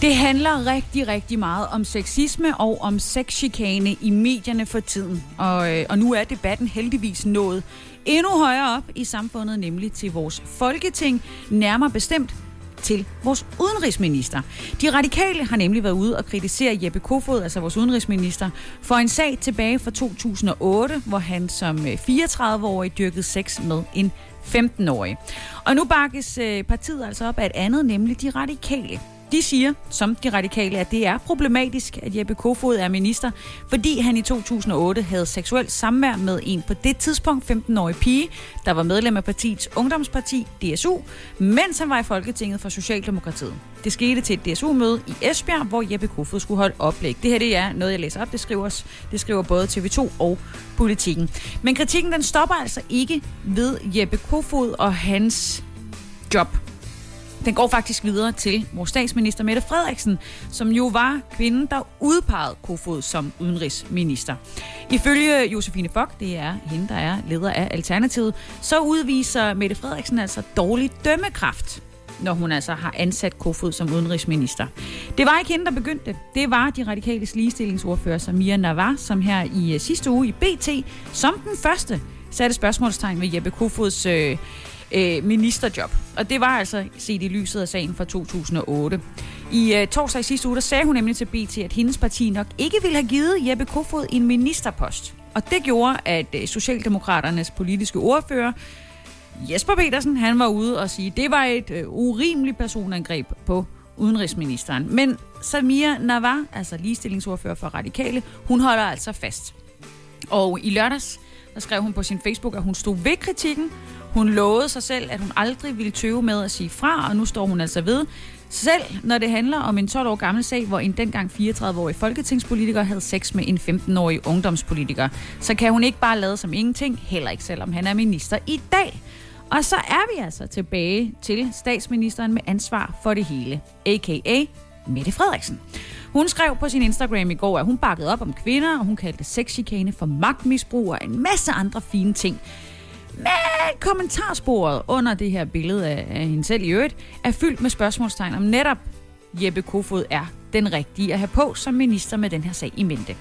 [0.03, 5.25] Det handler rigtig, rigtig meget om sexisme og om sexchikane i medierne for tiden.
[5.39, 7.63] Og, øh, og nu er debatten heldigvis nået
[8.07, 12.35] endnu højere op i samfundet, nemlig til vores folketing, nærmere bestemt
[12.83, 14.41] til vores udenrigsminister.
[14.81, 18.51] De radikale har nemlig været ude og kritisere Jeppe Kofod, altså vores udenrigsminister,
[18.83, 24.13] for en sag tilbage fra 2008, hvor han som øh, 34-årig dyrkede sex med en
[24.45, 25.17] 15-årig.
[25.65, 29.01] Og nu bakkes øh, partiet altså op af et andet, nemlig de radikale.
[29.35, 33.31] De siger, som de radikale, at det er problematisk, at Jeppe Kofod er minister,
[33.69, 38.29] fordi han i 2008 havde seksuelt samvær med en på det tidspunkt 15-årig pige,
[38.65, 40.99] der var medlem af partiets ungdomsparti, DSU,
[41.39, 43.55] mens han var i Folketinget for Socialdemokratiet.
[43.85, 47.17] Det skete til et DSU-møde i Esbjerg, hvor Jeppe Kofod skulle holde oplæg.
[47.23, 48.33] Det her det er noget, jeg læser op.
[48.33, 50.39] Det skriver, det skriver både TV2 og
[50.77, 51.31] Politikken.
[51.63, 55.65] Men kritikken den stopper altså ikke ved Jeppe Kofod og hans
[56.35, 56.64] job
[57.45, 60.19] den går faktisk videre til vores statsminister Mette Frederiksen,
[60.51, 64.37] som jo var kvinden, der udpegede Kofod som udenrigsminister.
[64.91, 70.19] Ifølge Josefine Fock, det er hende, der er leder af Alternativet, så udviser Mette Frederiksen
[70.19, 71.83] altså dårlig dømmekraft
[72.21, 74.67] når hun altså har ansat Kofod som udenrigsminister.
[75.19, 76.17] Det var ikke hende, der begyndte det.
[76.35, 80.69] Det var de radikale ligestillingsordfører Samia Navar, som her i øh, sidste uge i BT,
[81.13, 84.37] som den første satte spørgsmålstegn ved Jeppe Kofods øh,
[84.93, 85.91] øh, ministerjob.
[86.17, 89.01] Og det var altså set i lyset af sagen fra 2008.
[89.53, 92.31] I øh, torsdag i sidste uge, der sagde hun nemlig til BT, at hendes parti
[92.31, 95.15] nok ikke ville have givet Jeppe Kofod en ministerpost.
[95.35, 98.53] Og det gjorde, at øh, Socialdemokraternes politiske ordfører,
[99.51, 103.67] Jesper Petersen, han var ude og sige, at det var et øh, urimeligt personangreb på
[103.97, 104.95] udenrigsministeren.
[104.97, 109.55] Men Samia Navar, altså ligestillingsordfører for Radikale, hun holder altså fast.
[110.31, 111.21] Og i lørdags,
[111.55, 113.71] der skrev hun på sin Facebook, at hun stod ved kritikken,
[114.15, 117.25] hun lovede sig selv, at hun aldrig ville tøve med at sige fra, og nu
[117.25, 118.07] står hun altså ved.
[118.49, 122.83] Selv når det handler om en 12 år gammel sag, hvor en dengang 34-årig folketingspolitiker
[122.83, 125.09] havde sex med en 15-årig ungdomspolitiker,
[125.41, 128.61] så kan hun ikke bare lade som ingenting, heller ikke selvom han er minister i
[128.73, 129.03] dag.
[129.51, 134.45] Og så er vi altså tilbage til statsministeren med ansvar for det hele, a.k.a.
[134.87, 135.61] Mette Frederiksen.
[136.13, 138.97] Hun skrev på sin Instagram i går, at hun bakkede op om kvinder, og hun
[138.97, 142.41] kaldte sexchikane for magtmisbrug og en masse andre fine ting.
[143.17, 147.71] Men kommentarsporet under det her billede af, af hende selv i øvrigt er fyldt med
[147.71, 148.79] spørgsmålstegn om netop
[149.43, 152.83] Jeppe Kofod er den rigtige at have på som minister med den her sag i
[152.83, 153.17] mente.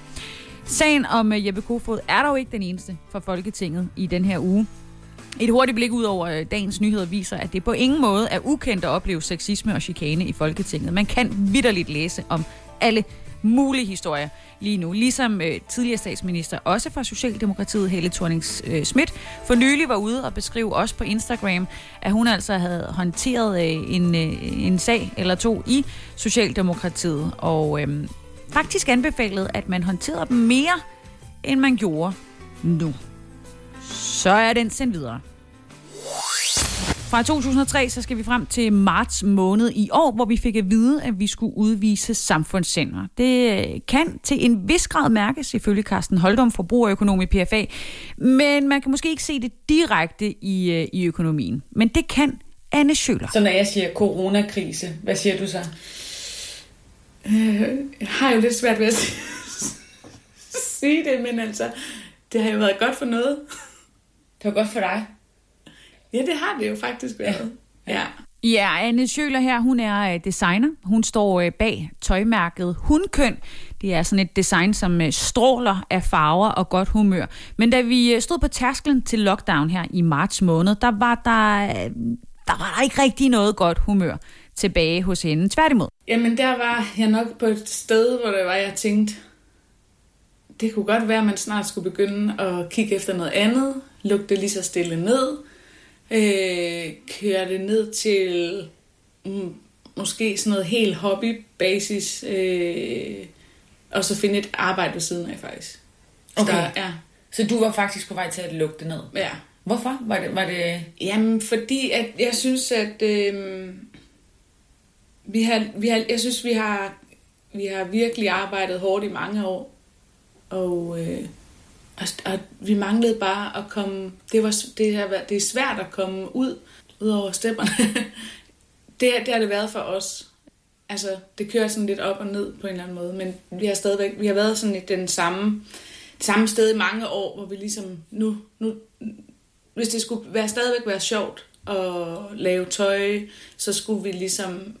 [0.64, 4.38] Sagen om øh, Jeppe Kofod er dog ikke den eneste for Folketinget i den her
[4.38, 4.66] uge.
[5.40, 8.38] Et hurtigt blik ud over øh, dagens nyheder viser, at det på ingen måde er
[8.44, 10.92] ukendt at opleve sexisme og chikane i Folketinget.
[10.92, 12.44] Man kan vidderligt læse om
[12.80, 13.04] alle
[13.44, 14.30] mulig historie
[14.60, 14.92] lige nu.
[14.92, 19.14] Ligesom øh, tidligere statsminister, også fra Socialdemokratiet, Helle thorning øh, Schmidt,
[19.46, 21.68] for nylig var ude og beskrive også på Instagram,
[22.02, 25.84] at hun altså havde håndteret øh, en, øh, en sag eller to i
[26.16, 28.08] Socialdemokratiet, og øh,
[28.50, 30.80] faktisk anbefalede, at man håndterede dem mere,
[31.42, 32.14] end man gjorde
[32.62, 32.94] nu.
[33.90, 35.20] så er den sendt videre.
[37.14, 40.70] Fra 2003 så skal vi frem til marts måned i år, hvor vi fik at
[40.70, 42.92] vide, at vi skulle udvise samfundssind.
[43.18, 47.64] Det kan til en vis grad mærkes, ifølge Carsten Holdum, forbrugerøkonom i PFA,
[48.16, 51.62] men man kan måske ikke se det direkte i, øh, i økonomien.
[51.70, 52.40] Men det kan
[52.72, 53.28] Anne Schøler.
[53.32, 55.60] Så når jeg siger coronakrise, hvad siger du så?
[57.26, 57.32] Øh,
[58.00, 58.94] jeg har jo lidt svært ved at
[60.80, 61.70] sige det, men altså,
[62.32, 63.38] det har jo været godt for noget.
[64.42, 65.06] Det var godt for dig.
[66.14, 67.52] Ja, det har det jo faktisk været.
[67.86, 68.02] Ja.
[68.42, 70.68] Ja, Anne Schøler her, hun er øh, designer.
[70.84, 73.38] Hun står øh, bag tøjmærket Hundkøn.
[73.80, 77.26] Det er sådan et design, som øh, stråler af farver og godt humør.
[77.56, 81.74] Men da vi stod på tærsklen til lockdown her i marts måned, der var der,
[82.46, 84.16] der var der ikke rigtig noget godt humør
[84.54, 85.48] tilbage hos hende.
[85.48, 85.88] Tværtimod.
[86.08, 89.14] Jamen, der var jeg nok på et sted, hvor det var, jeg tænkte,
[90.60, 93.74] det kunne godt være, at man snart skulle begynde at kigge efter noget andet.
[94.02, 95.36] Lukke det lige så stille ned
[96.10, 98.68] øh, køre det ned til
[99.24, 99.54] mm,
[99.96, 103.26] måske sådan noget helt hobbybasis, øh,
[103.90, 105.80] og så finde et arbejde ved siden af faktisk.
[106.36, 106.52] Okay.
[106.52, 106.92] Der, ja.
[107.30, 109.00] Så du var faktisk på vej til at lukke det ned?
[109.14, 109.30] Ja.
[109.64, 109.98] Hvorfor?
[110.06, 110.84] Var det, var det...
[111.00, 113.68] Jamen, fordi at jeg synes, at øh,
[115.24, 116.98] vi har, vi har, jeg synes, vi har,
[117.52, 119.74] vi har virkelig arbejdet hårdt i mange år.
[120.50, 121.24] Og øh,
[121.96, 124.12] og, og vi manglede bare at komme...
[124.32, 126.58] Det, var, det, har været, det er svært at komme ud,
[127.00, 127.94] ud over stepperne.
[129.00, 130.28] det, det har det været for os.
[130.88, 133.66] Altså, det kører sådan lidt op og ned på en eller anden måde, men vi
[133.66, 135.62] har stadigvæk, vi har været sådan i den samme,
[136.18, 138.74] det samme sted i mange år, hvor vi ligesom nu, nu,
[139.74, 141.76] hvis det skulle være, stadigvæk være sjovt at
[142.36, 143.20] lave tøj,
[143.56, 144.76] så skulle vi ligesom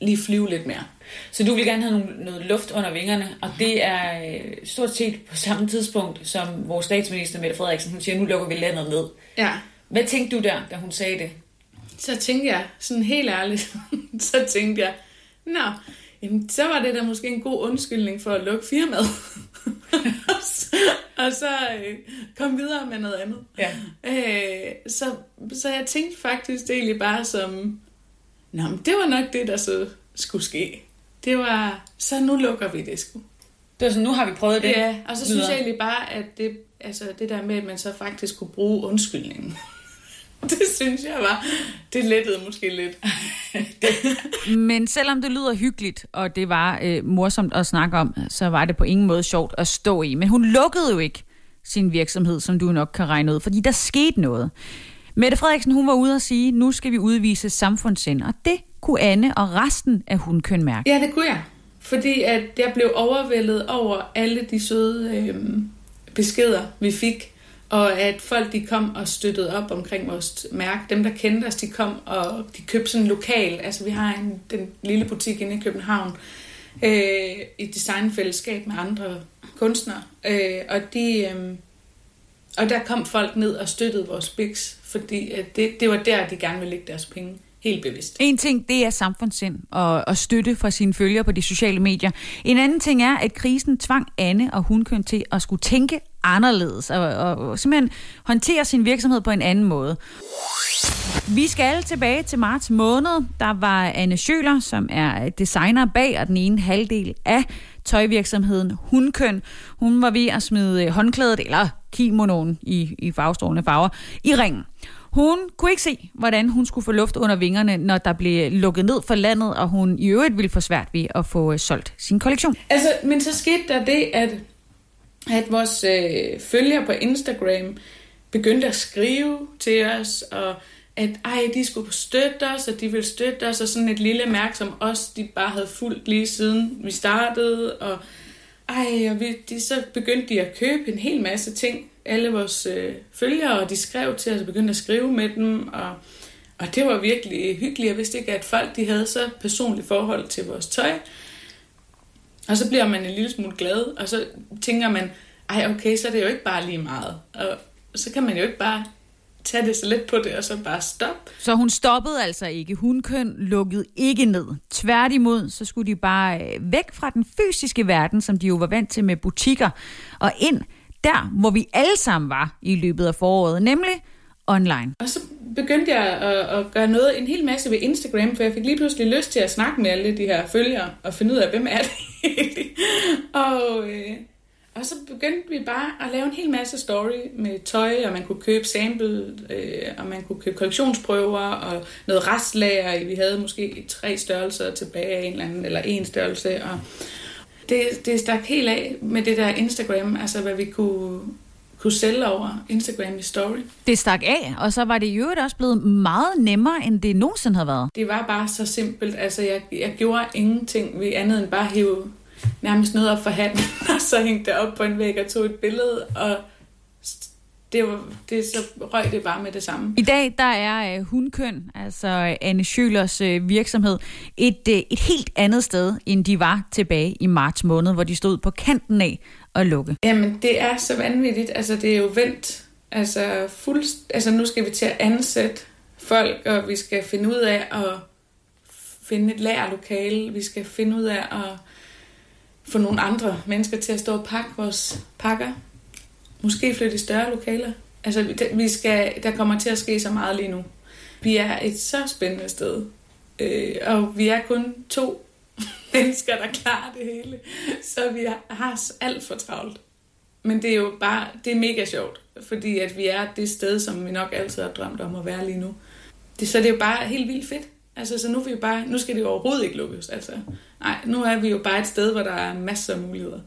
[0.00, 0.84] lige flyve lidt mere.
[1.30, 4.96] Så du vil gerne have noget, noget luft under vingerne, og det er øh, stort
[4.96, 8.88] set på samme tidspunkt, som vores statsminister Mette Frederiksen, hun siger, nu lukker vi landet
[8.88, 9.04] ned.
[9.38, 9.52] Ja.
[9.88, 11.30] Hvad tænkte du der, da hun sagde det?
[11.98, 13.76] Så tænkte jeg, sådan helt ærligt,
[14.20, 14.94] så tænkte jeg,
[15.46, 15.72] nå,
[16.22, 19.06] jamen, så var det da måske en god undskyldning for at lukke firmaet.
[21.24, 21.98] og så øh,
[22.36, 23.38] kom videre med noget andet.
[23.58, 23.70] Ja.
[24.04, 25.04] Øh, så,
[25.52, 27.80] så jeg tænkte faktisk det egentlig bare som,
[28.58, 30.82] nå, men det var nok det, der så skulle ske
[31.24, 33.20] det var, så nu lukker vi det sgu.
[33.80, 34.68] Det var sådan, nu har vi prøvet det.
[34.68, 37.78] Ja, og så synes jeg egentlig bare, at det, altså det der med, at man
[37.78, 39.56] så faktisk kunne bruge undskyldningen.
[40.42, 41.46] det synes jeg var,
[41.92, 42.98] det lettede måske lidt.
[44.68, 48.64] Men selvom det lyder hyggeligt, og det var øh, morsomt at snakke om, så var
[48.64, 50.14] det på ingen måde sjovt at stå i.
[50.14, 51.24] Men hun lukkede jo ikke
[51.64, 54.50] sin virksomhed, som du nok kan regne ud, fordi der skete noget.
[55.20, 59.00] Mette Frederiksen, hun var ude og sige, nu skal vi udvise samfundssind, og det kunne
[59.00, 60.90] Anne og resten af hundkøn mærke?
[60.90, 61.42] Ja, det kunne jeg.
[61.80, 65.34] Fordi at jeg blev overvældet over alle de søde øh,
[66.14, 67.32] beskeder, vi fik.
[67.68, 70.80] Og at folk de kom og støttede op omkring vores mærke.
[70.90, 73.60] Dem, der kendte os, de kom og de købte sådan lokal.
[73.60, 76.16] Altså vi har en, den lille butik inde i København.
[76.84, 79.20] Øh, et designfællesskab med andre
[79.58, 80.02] kunstnere.
[80.26, 81.28] Øh, og de...
[81.34, 81.54] Øh,
[82.58, 86.36] og der kom folk ned og støttede vores biks, fordi det, det var der, de
[86.36, 87.34] gerne ville lægge deres penge.
[87.60, 88.16] Helt bevidst.
[88.20, 92.10] En ting, det er samfundssind og, og støtte fra sine følgere på de sociale medier.
[92.44, 96.90] En anden ting er, at krisen tvang Anne og Hunkøn til at skulle tænke anderledes
[96.90, 97.90] og, og, og simpelthen
[98.24, 99.96] håndtere sin virksomhed på en anden måde.
[101.28, 103.24] Vi skal tilbage til marts måned.
[103.40, 107.44] Der var Anne Schøler, som er designer bag og den ene halvdel af
[107.84, 109.42] tøjvirksomheden Hunkøn.
[109.68, 113.88] Hun var ved at smide håndklædet, eller kimonoen i, i farvestrålende farver,
[114.24, 114.62] i ringen.
[115.12, 118.84] Hun kunne ikke se, hvordan hun skulle få luft under vingerne, når der blev lukket
[118.84, 121.94] ned for landet, og hun i øvrigt ville få svært ved at få øh, solgt
[121.98, 122.54] sin kollektion.
[122.70, 124.30] Altså, men så skete der det, at,
[125.30, 127.76] at vores øh, følgere på Instagram
[128.30, 130.54] begyndte at skrive til os, og
[130.96, 134.26] at ej, de skulle støtte os, og de ville støtte os, og sådan et lille
[134.26, 137.98] mærke som os, de bare havde fulgt lige siden vi startede, og
[138.68, 142.66] ej, og vi, de, så begyndte de at købe en hel masse ting, alle vores
[142.66, 145.94] øh, følgere, og de skrev til os og begyndte at skrive med dem, og,
[146.58, 147.88] og det var virkelig hyggeligt.
[147.88, 150.92] Jeg vidste ikke, at folk de havde så personligt forhold til vores tøj.
[152.48, 154.24] Og så bliver man en lille smule glad, og så
[154.62, 155.10] tænker man,
[155.50, 157.20] ej okay, så er det jo ikke bare lige meget.
[157.34, 157.58] Og
[157.94, 158.84] så kan man jo ikke bare
[159.48, 161.30] tage det så let på det, og så bare stoppe.
[161.38, 162.74] Så hun stoppede altså ikke.
[162.74, 164.46] Hun køn lukkede ikke ned.
[164.70, 168.66] Tværtimod, så skulle de bare øh, væk fra den fysiske verden, som de jo var
[168.66, 169.70] vant til med butikker,
[170.20, 170.60] og ind
[171.04, 174.02] der, hvor vi alle sammen var i løbet af foråret, nemlig
[174.46, 174.94] online.
[175.00, 175.20] Og så
[175.56, 178.76] begyndte jeg at, at gøre noget, en hel masse ved Instagram, for jeg fik lige
[178.76, 181.66] pludselig lyst til at snakke med alle de her følgere, og finde ud af, hvem
[181.70, 181.90] er det
[182.24, 182.66] egentlig.
[183.34, 184.16] og, øh,
[184.78, 188.24] Og så begyndte vi bare at lave en hel masse story med tøj, og man
[188.24, 193.04] kunne købe sample, øh, og man kunne købe kollektionsprøver, og noget restlager.
[193.04, 196.64] Vi havde måske tre størrelser tilbage af en eller anden, eller en størrelse.
[196.64, 196.80] Og
[197.68, 201.20] det, det stak helt af med det der Instagram, altså hvad vi kunne,
[201.78, 203.58] kunne sælge over Instagram i story.
[203.86, 207.16] Det stak af, og så var det i øvrigt også blevet meget nemmere, end det
[207.16, 207.90] nogensinde havde været.
[207.94, 209.16] Det var bare så simpelt.
[209.18, 212.12] Altså, jeg, jeg gjorde ingenting ved andet end bare at hive
[212.62, 213.60] nærmest noget op for hatten,
[213.94, 216.36] og så hængte det op på en væg og tog et billede, og
[217.72, 219.94] det, var, det så røg det bare med det samme.
[219.96, 223.98] I dag der er uh, Hundkøn, altså Anne Schølers uh, virksomhed,
[224.36, 228.38] et, et helt andet sted, end de var tilbage i marts måned, hvor de stod
[228.38, 229.20] på kanten af
[229.54, 229.96] at lukke.
[230.04, 231.50] Jamen, det er så vanvittigt.
[231.54, 232.64] Altså, det er jo vendt.
[232.90, 235.62] Altså, fuld, altså, nu skal vi til at ansætte
[235.98, 237.94] folk, og vi skal finde ud af at
[239.02, 240.32] finde et lærerlokale.
[240.32, 241.58] Vi skal finde ud af at
[242.68, 245.52] få nogle andre mennesker til at stå og pakke vores pakker.
[246.40, 247.72] Måske flytte i større lokaler.
[248.04, 250.64] Altså, vi skal, der kommer til at ske så meget lige nu.
[251.20, 252.86] Vi er et så spændende sted.
[253.38, 255.26] Øh, og vi er kun to
[255.92, 257.38] mennesker, der klarer det hele.
[257.82, 259.80] Så vi har alt for travlt.
[260.42, 263.80] Men det er jo bare, det er mega sjovt, fordi at vi er det sted,
[263.80, 265.74] som vi nok altid har drømt om at være lige nu.
[266.40, 267.68] Det, så det er jo bare helt vildt fedt.
[267.96, 270.08] Altså, så nu, vi bare, nu skal det jo overhovedet ikke lukkes.
[270.08, 270.32] Altså,
[270.80, 273.40] nej, nu er vi jo bare et sted, hvor der er masser af muligheder.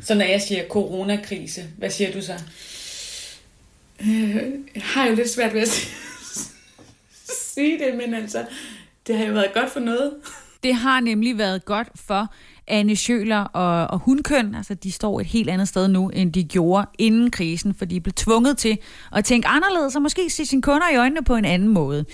[0.00, 2.34] Så når jeg siger coronakrise, hvad siger du så?
[4.00, 4.36] Øh,
[4.74, 5.68] jeg har jo lidt svært ved at
[7.54, 8.46] sige det, men altså,
[9.06, 10.12] det har jo været godt for noget.
[10.62, 12.34] Det har nemlig været godt for
[12.66, 14.54] Anne Schøler og, og Hundkøn.
[14.54, 18.00] Altså, de står et helt andet sted nu, end de gjorde inden krisen, for de
[18.00, 18.78] blev tvunget til
[19.12, 22.04] at tænke anderledes og måske se sine kunder i øjnene på en anden måde.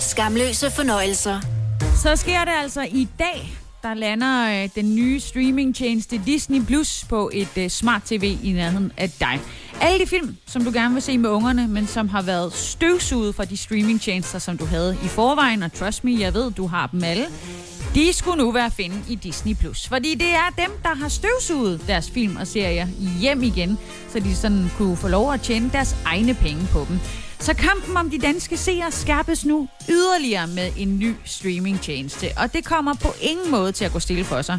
[0.00, 1.59] Skamløse fornøjelser.
[1.80, 7.30] Så sker det altså i dag, der lander øh, den nye streamingtjeneste Disney Plus på
[7.32, 9.40] et øh, smart tv i nærheden af dig.
[9.80, 13.34] Alle de film, som du gerne vil se med ungerne, men som har været støvsuget
[13.34, 16.86] fra de streamingtjenester, som du havde i forvejen, og trust me, jeg ved, du har
[16.86, 17.26] dem alle,
[17.94, 19.54] de skulle nu være at finde i Disney+.
[19.54, 19.88] Plus.
[19.88, 22.86] Fordi det er dem, der har støvsuget deres film og serier
[23.20, 23.78] hjem igen,
[24.12, 27.00] så de sådan kunne få lov at tjene deres egne penge på dem.
[27.40, 32.64] Så kampen om de danske seere skærpes nu yderligere med en ny streamingtjeneste, og det
[32.64, 34.58] kommer på ingen måde til at gå stille for sig.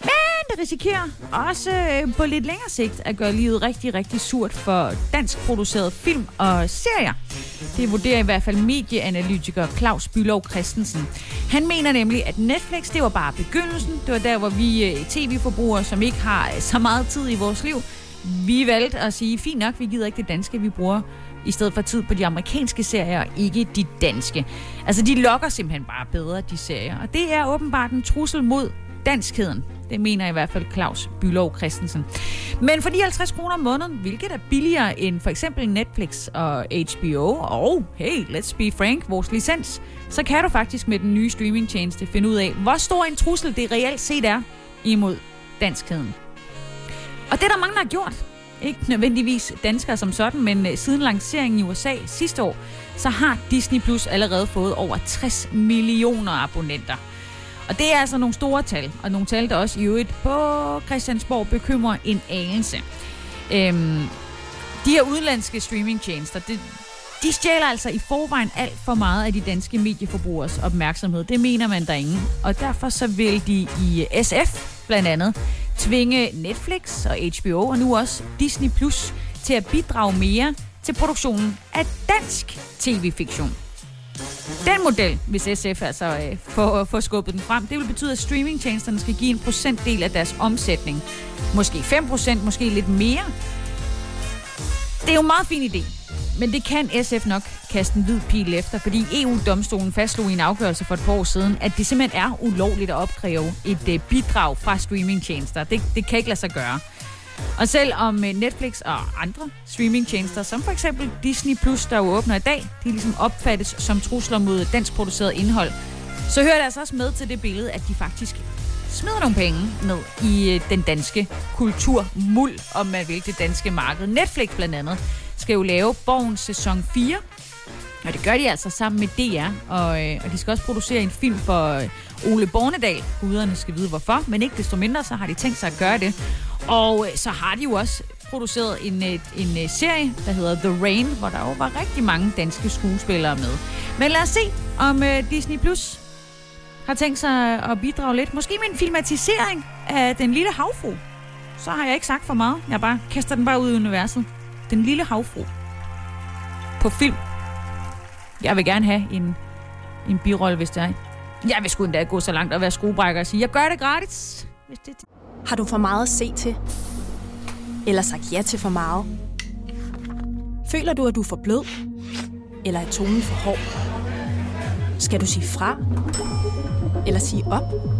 [0.00, 0.10] Men
[0.50, 4.92] det risikerer også øh, på lidt længere sigt at gøre livet rigtig, rigtig surt for
[5.12, 7.12] dansk produceret film og serier.
[7.76, 11.08] Det vurderer i hvert fald medieanalytiker Claus Bylov Christensen.
[11.50, 13.92] Han mener nemlig, at Netflix det var bare begyndelsen.
[14.06, 17.34] Det var der, hvor vi øh, tv-forbrugere, som ikke har øh, så meget tid i
[17.34, 17.82] vores liv,
[18.46, 21.00] vi valgte at sige, fint nok, vi gider ikke det danske, vi bruger
[21.46, 24.46] i stedet for tid på de amerikanske serier, og ikke de danske.
[24.86, 26.98] Altså, de lokker simpelthen bare bedre, de serier.
[27.02, 28.70] Og det er åbenbart en trussel mod
[29.06, 29.64] danskheden.
[29.90, 32.04] Det mener i hvert fald Claus Bylov Christensen.
[32.60, 36.66] Men for de 50 kroner om måneden, hvilket er billigere end for eksempel Netflix og
[36.72, 41.30] HBO, og hey, let's be frank, vores licens, så kan du faktisk med den nye
[41.30, 44.42] streamingtjeneste finde ud af, hvor stor en trussel det reelt set er
[44.84, 45.16] imod
[45.60, 46.14] danskheden.
[47.30, 48.29] Og det er der mange, der har gjort.
[48.62, 52.56] Ikke nødvendigvis danskere som sådan, men øh, siden lanceringen i USA sidste år,
[52.96, 56.96] så har Disney Plus allerede fået over 60 millioner abonnenter.
[57.68, 60.80] Og det er altså nogle store tal, og nogle tal, der også i øvrigt på
[60.86, 62.76] Christiansborg bekymrer en anelse.
[63.52, 64.08] Øhm,
[64.84, 66.60] de her udenlandske streamingtjenester, det,
[67.22, 71.24] de stjæler altså i forvejen alt for meget af de danske medieforbrugers opmærksomhed.
[71.24, 72.18] Det mener man derinde.
[72.44, 75.36] Og derfor så vil de i SF blandt andet
[75.80, 79.14] tvinge Netflix og HBO og nu også Disney Plus
[79.44, 83.56] til at bidrage mere til produktionen af dansk tv-fiktion.
[84.64, 88.18] Den model, hvis SF altså øh, får, får skubbet den frem, det vil betyde, at
[88.18, 91.02] streamingtjenesterne skal give en procentdel af deres omsætning.
[91.54, 93.24] Måske 5%, måske lidt mere.
[95.00, 95.99] Det er jo en meget fin idé.
[96.40, 100.40] Men det kan SF nok kaste en hvid pil efter, fordi EU-domstolen fastslog i en
[100.40, 103.98] afgørelse for et par år siden, at det simpelthen er ulovligt at opkræve et øh,
[104.08, 105.64] bidrag fra streamingtjenester.
[105.64, 106.78] Det, det kan ikke lade sig gøre.
[107.58, 112.34] Og selvom øh, Netflix og andre streamingtjenester, som for eksempel Disney Plus, der jo åbner
[112.34, 115.70] i dag, de ligesom opfattes som trusler mod dansk produceret indhold,
[116.30, 118.40] så hører det altså også med til det billede, at de faktisk
[118.90, 124.06] smider nogle penge ned i øh, den danske kulturmuld, om man vil, det danske marked.
[124.06, 124.98] Netflix blandt andet
[125.50, 127.16] skal jo lave Borgen sæson 4,
[128.04, 131.02] og det gør de altså sammen med DR, og, øh, og de skal også producere
[131.02, 133.02] en film for øh, Ole Bornedal.
[133.20, 135.98] Guderne skal vide hvorfor, men ikke desto mindre, så har de tænkt sig at gøre
[135.98, 136.14] det.
[136.68, 140.54] Og øh, så har de jo også produceret en, øh, en, en serie, der hedder
[140.54, 143.54] The Rain, hvor der jo var rigtig mange danske skuespillere med.
[143.98, 146.00] Men lad os se, om øh, Disney Plus
[146.86, 148.34] har tænkt sig at bidrage lidt.
[148.34, 150.92] Måske med en filmatisering af Den Lille Havfru,
[151.58, 152.56] så har jeg ikke sagt for meget.
[152.70, 154.24] Jeg bare kaster den bare ud i universet.
[154.70, 155.44] Den lille havfru.
[156.80, 157.14] På film.
[158.42, 159.36] Jeg vil gerne have en,
[160.08, 160.92] en birolle, hvis det er.
[161.48, 163.80] Jeg vil sgu endda gå så langt og være skruebrækker og sige, jeg gør det
[163.80, 164.48] gratis.
[164.68, 164.94] Hvis det
[165.46, 166.56] Har du for meget at se til?
[167.86, 169.04] Eller sagt ja til for meget?
[170.70, 171.66] Føler du, at du er for blød?
[172.64, 173.58] Eller er tonen for hård?
[174.98, 175.76] Skal du sige fra?
[177.06, 177.99] Eller sige op?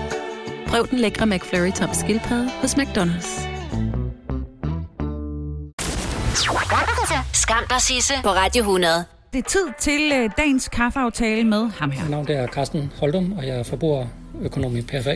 [0.71, 3.47] Prøv den lækre McFlurry tom skildpadde hos McDonald's.
[7.33, 9.05] Skam dig, Sisse, på Radio 100.
[9.33, 12.01] Det er tid til øh, dagens kaffeaftale med ham her.
[12.01, 15.15] Mit navn er Carsten Holdum, og jeg er forbrugerøkonom i PFA.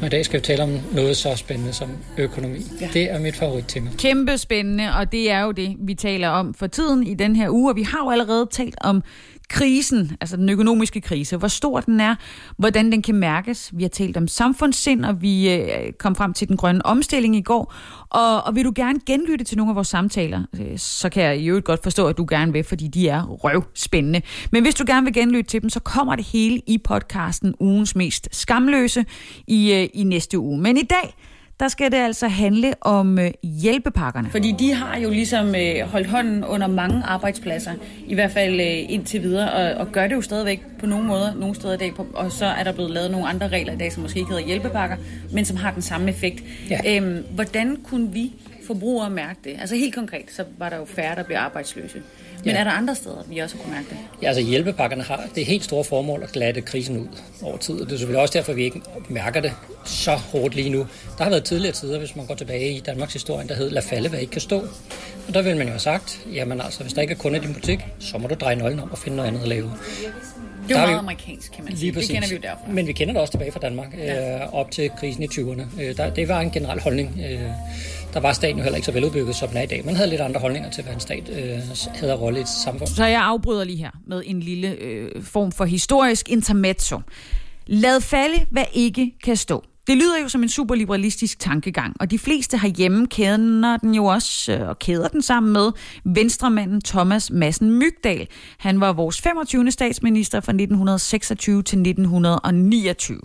[0.00, 2.58] Og i dag skal vi tale om noget så spændende som økonomi.
[2.80, 2.88] Ja.
[2.92, 3.90] Det er mit favorittema.
[3.98, 7.50] Kæmpe spændende, og det er jo det, vi taler om for tiden i den her
[7.50, 7.70] uge.
[7.70, 9.02] Og vi har jo allerede talt om
[9.50, 12.14] krisen, altså den økonomiske krise, hvor stor den er,
[12.56, 13.70] hvordan den kan mærkes.
[13.74, 17.42] Vi har talt om samfundssind, og vi øh, kom frem til den grønne omstilling i
[17.42, 17.74] går.
[18.10, 21.38] Og, og vil du gerne genlytte til nogle af vores samtaler, øh, så kan jeg
[21.38, 24.22] jo godt forstå, at du gerne vil, fordi de er røvspændende.
[24.52, 27.96] Men hvis du gerne vil genlytte til dem, så kommer det hele i podcasten Ugens
[27.96, 29.04] Mest Skamløse
[29.46, 30.60] i, øh, i næste uge.
[30.60, 31.14] Men i dag,
[31.60, 34.30] der skal det altså handle om øh, hjælpepakkerne.
[34.30, 37.72] Fordi de har jo ligesom øh, holdt hånden under mange arbejdspladser,
[38.06, 41.34] i hvert fald øh, indtil videre, og, og gør det jo stadigvæk på nogle måder,
[41.34, 43.76] nogle steder i dag, på, og så er der blevet lavet nogle andre regler i
[43.76, 44.96] dag, som måske ikke hedder hjælpepakker,
[45.32, 46.44] men som har den samme effekt.
[46.70, 46.96] Ja.
[46.96, 48.32] Øhm, hvordan kunne vi
[48.66, 49.56] forbrugere mærke det?
[49.60, 52.02] Altså helt konkret, så var der jo færre, der blev arbejdsløse.
[52.44, 52.60] Men ja.
[52.60, 53.96] er der andre steder, vi også kunne mærke det?
[54.22, 57.06] Ja, altså hjælpepakkerne har det helt store formål at glatte krisen ud
[57.42, 57.74] over tid.
[57.74, 59.52] Og det er selvfølgelig også derfor, vi ikke mærker det
[59.84, 60.86] så hårdt lige nu.
[61.18, 63.82] Der har været tidligere tider, hvis man går tilbage i Danmarks historie, der hed lad
[63.82, 64.58] falde, hvad ikke kan stå.
[65.28, 67.42] Og der vil man jo have sagt, jamen altså, hvis der ikke er kunder i
[67.42, 69.72] din butik, så må du dreje nøglen om og finde noget andet at lave.
[70.68, 71.92] Det er jo meget amerikansk, kan man sige.
[71.92, 72.70] Det kender vi jo derfra.
[72.70, 74.34] Men vi kender det også tilbage fra Danmark, ja.
[74.34, 75.82] øh, op til krisen i 20'erne.
[75.82, 77.20] Øh, der, det var en generel holdning.
[77.30, 77.40] Øh,
[78.14, 79.82] der var staten jo heller ikke så veludbygget, som den er i dag.
[79.84, 81.58] Man havde lidt andre holdninger til, hvad en stat øh,
[81.94, 82.88] havde rolle i et samfund.
[82.88, 87.00] Så jeg afbryder lige her med en lille øh, form for historisk intermezzo.
[87.66, 89.64] Lad falde, hvad ikke kan stå.
[89.86, 94.52] Det lyder jo som en superliberalistisk tankegang, og de fleste herhjemme kender den jo også,
[94.52, 95.70] øh, og kæder den sammen med
[96.04, 98.28] venstremanden Thomas Massen Mygdal.
[98.58, 99.70] Han var vores 25.
[99.70, 103.20] statsminister fra 1926 til 1929.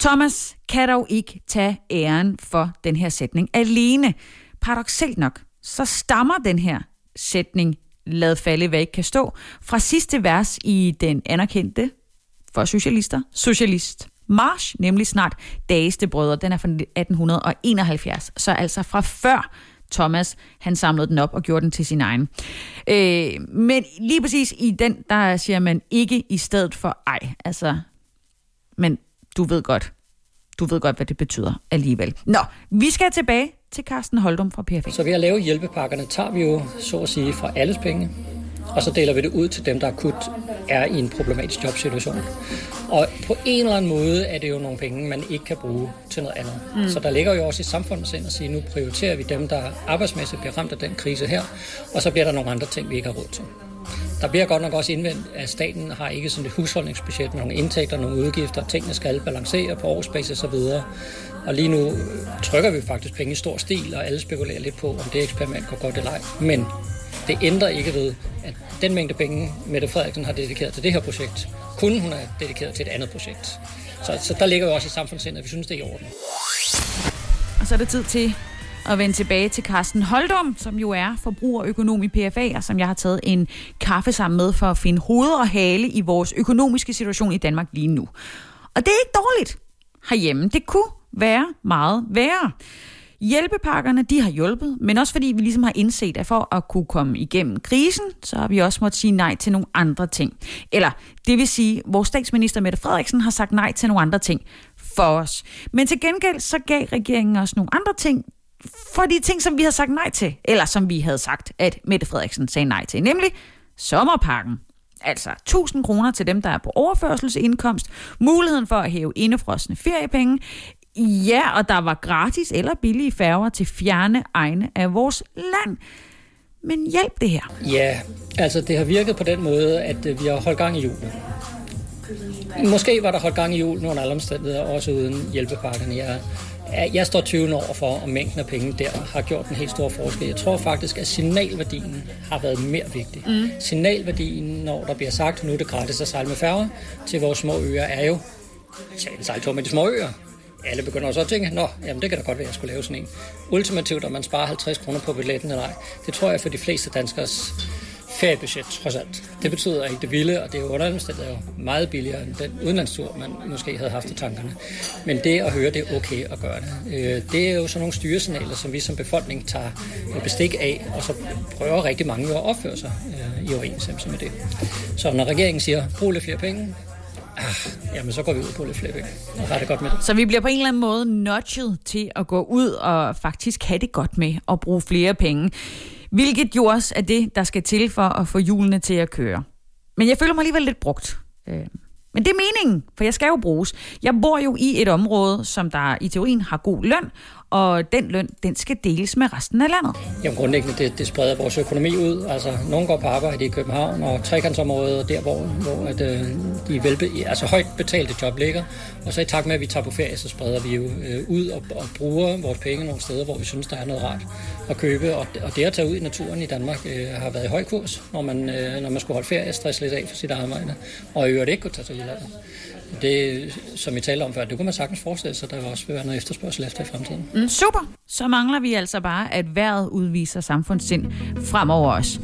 [0.00, 4.14] Thomas kan dog ikke tage æren for den her sætning alene.
[4.60, 6.80] Paradoxalt nok, så stammer den her
[7.16, 7.76] sætning,
[8.06, 9.32] lad falde, hvad ikke kan stå,
[9.62, 11.90] fra sidste vers i den anerkendte
[12.54, 15.32] for socialister, socialist March, nemlig snart
[15.68, 16.36] Dageste Brødre.
[16.36, 19.50] Den er fra 1871, så altså fra før
[19.92, 22.28] Thomas, han samlede den op og gjorde den til sin egen.
[22.88, 27.18] Øh, men lige præcis i den, der siger man ikke i stedet for ej.
[27.44, 27.78] Altså,
[28.78, 28.98] men
[29.36, 29.92] du ved godt,
[30.58, 32.14] du ved godt, hvad det betyder alligevel.
[32.26, 32.38] Nå,
[32.70, 34.90] vi skal tilbage til Carsten Holdum fra PFA.
[34.90, 38.10] Så ved at lave hjælpepakkerne, tager vi jo, så at sige, fra alles penge,
[38.76, 40.30] og så deler vi det ud til dem, der akut
[40.68, 42.16] er i en problematisk jobsituation.
[42.90, 45.90] Og på en eller anden måde er det jo nogle penge, man ikke kan bruge
[46.10, 46.60] til noget andet.
[46.76, 46.88] Mm.
[46.88, 50.40] Så der ligger jo også i samfundets at sige, nu prioriterer vi dem, der arbejdsmæssigt
[50.40, 51.42] bliver ramt af den krise her,
[51.94, 53.44] og så bliver der nogle andre ting, vi ikke har råd til.
[54.20, 57.54] Der bliver godt nok også indvendt, at staten har ikke sådan et husholdningsbudget med nogle
[57.54, 60.84] indtægter, nogle udgifter, tingene skal balancere på årsbasis og videre.
[61.46, 61.92] Og lige nu
[62.42, 65.68] trykker vi faktisk penge i stor stil, og alle spekulerer lidt på, om det eksperiment
[65.68, 66.20] går godt eller ej.
[66.40, 66.66] Men
[67.26, 68.14] det ændrer ikke ved,
[68.44, 72.28] at den mængde penge, Mette Frederiksen har dedikeret til det her projekt, kunne hun have
[72.40, 73.60] dedikeret til et andet projekt.
[74.02, 76.06] Så, så der ligger jo også i samfundssindet, at vi synes, det er i orden.
[77.60, 78.34] Og så er det tid til
[78.86, 82.86] at vende tilbage til Carsten Holdum, som jo er forbrugerøkonom i PFA, og som jeg
[82.86, 83.48] har taget en
[83.80, 87.68] kaffe sammen med for at finde hoved og hale i vores økonomiske situation i Danmark
[87.72, 88.08] lige nu.
[88.74, 89.58] Og det er ikke dårligt
[90.10, 90.48] herhjemme.
[90.48, 92.50] Det kunne være meget værre.
[93.20, 96.84] Hjælpepakkerne, de har hjulpet, men også fordi vi ligesom har indset, at for at kunne
[96.86, 100.36] komme igennem krisen, så har vi også måttet sige nej til nogle andre ting.
[100.72, 100.90] Eller
[101.26, 104.40] det vil sige, vores statsminister Mette Frederiksen har sagt nej til nogle andre ting
[104.96, 105.44] for os.
[105.72, 108.24] Men til gengæld så gav regeringen os nogle andre ting,
[108.94, 111.78] for de ting, som vi havde sagt nej til, eller som vi havde sagt, at
[111.84, 113.30] Mette Frederiksen sagde nej til, nemlig
[113.76, 114.60] sommerpakken.
[115.00, 117.86] Altså 1000 kroner til dem, der er på overførselsindkomst,
[118.18, 120.38] muligheden for at hæve indefrosne feriepenge,
[120.96, 125.76] ja, og der var gratis eller billige færger til fjerne egne af vores land.
[126.62, 127.54] Men hjælp det her.
[127.72, 128.00] Ja,
[128.38, 131.12] altså det har virket på den måde, at øh, vi har holdt gang i julen.
[132.64, 135.96] Måske var der holdt gang i julen under alle omstændigheder, også uden hjælpepakkerne.
[135.96, 136.20] Jeg,
[136.94, 139.88] jeg står 20 år for, om mængden af penge der har gjort en helt stor
[139.88, 140.26] forskel.
[140.26, 143.22] Jeg tror faktisk, at signalværdien har været mere vigtig.
[143.26, 143.48] Mm.
[143.60, 146.68] Signalværdien, når der bliver sagt, nu er det gratis at sejle med færger
[147.06, 148.18] til vores små øer, er jo,
[148.98, 150.08] tale sejltur med de små øer
[150.66, 152.72] alle begynder også at tænke, nå, jamen det kan da godt være, at jeg skulle
[152.72, 153.08] lave sådan en.
[153.50, 155.72] Ultimativt, om man sparer 50 kroner på billetten eller ej,
[156.06, 157.52] det tror jeg for de fleste danskers
[158.24, 159.30] feriebudget, trods alt.
[159.42, 162.34] Det betyder ikke det vilde, og det er jo under er jo meget billigere end
[162.34, 164.54] den udenlandstur, man måske havde haft i tankerne.
[165.06, 166.94] Men det at høre, det er okay at gøre det.
[166.94, 169.70] Øh, det er jo sådan nogle styresignaler, som vi som befolkning tager
[170.22, 171.12] bestik af, og så
[171.56, 174.32] prøver rigtig mange at opføre sig øh, i overensstemmelse med det.
[174.96, 176.74] Så når regeringen siger, brug lidt flere penge,
[177.36, 179.08] ah, jamen så går vi ud på lidt flere penge
[179.38, 180.04] og har det godt med det.
[180.04, 183.64] Så vi bliver på en eller anden måde nudget til at gå ud og faktisk
[183.64, 185.50] have det godt med at bruge flere penge.
[186.14, 189.42] Hvilket jo også er det, der skal til for at få hjulene til at køre.
[189.96, 191.18] Men jeg føler mig alligevel lidt brugt.
[191.48, 191.66] Øh,
[192.14, 193.74] men det er meningen, for jeg skal jo bruges.
[194.02, 197.10] Jeg bor jo i et område, som der i teorien har god løn,
[197.54, 200.00] og den løn, den skal deles med resten af landet.
[200.24, 202.26] Jamen grundlæggende, det, det spreder vores økonomi ud.
[202.28, 206.20] Altså, nogen går på arbejde i København og trekantsområdet, der hvor, hvor at, øh,
[206.68, 208.64] de velbe, altså højt betalte job ligger.
[209.06, 211.28] Og så i takt med, at vi tager på ferie, så spreder vi jo øh,
[211.28, 214.26] ud og, og bruger vores penge nogle steder, hvor vi synes, der er noget rart
[214.68, 215.16] at købe.
[215.16, 217.64] Og, og det at tage ud i naturen i Danmark øh, har været i høj
[217.64, 220.74] kurs, når man, øh, når man skulle holde ferie, stress lidt af for sit arbejde.
[221.14, 222.28] Og i øvrigt ikke kunne tage til udlandet
[223.02, 225.84] det, som vi talte om før, det kunne man sagtens forestille sig, der vil også
[225.88, 227.30] være noget efterspørgsel efter i fremtiden.
[227.34, 227.88] Mm, super.
[228.08, 231.12] Så mangler vi altså bare, at vejret udviser samfundssind
[231.44, 232.20] fremover os.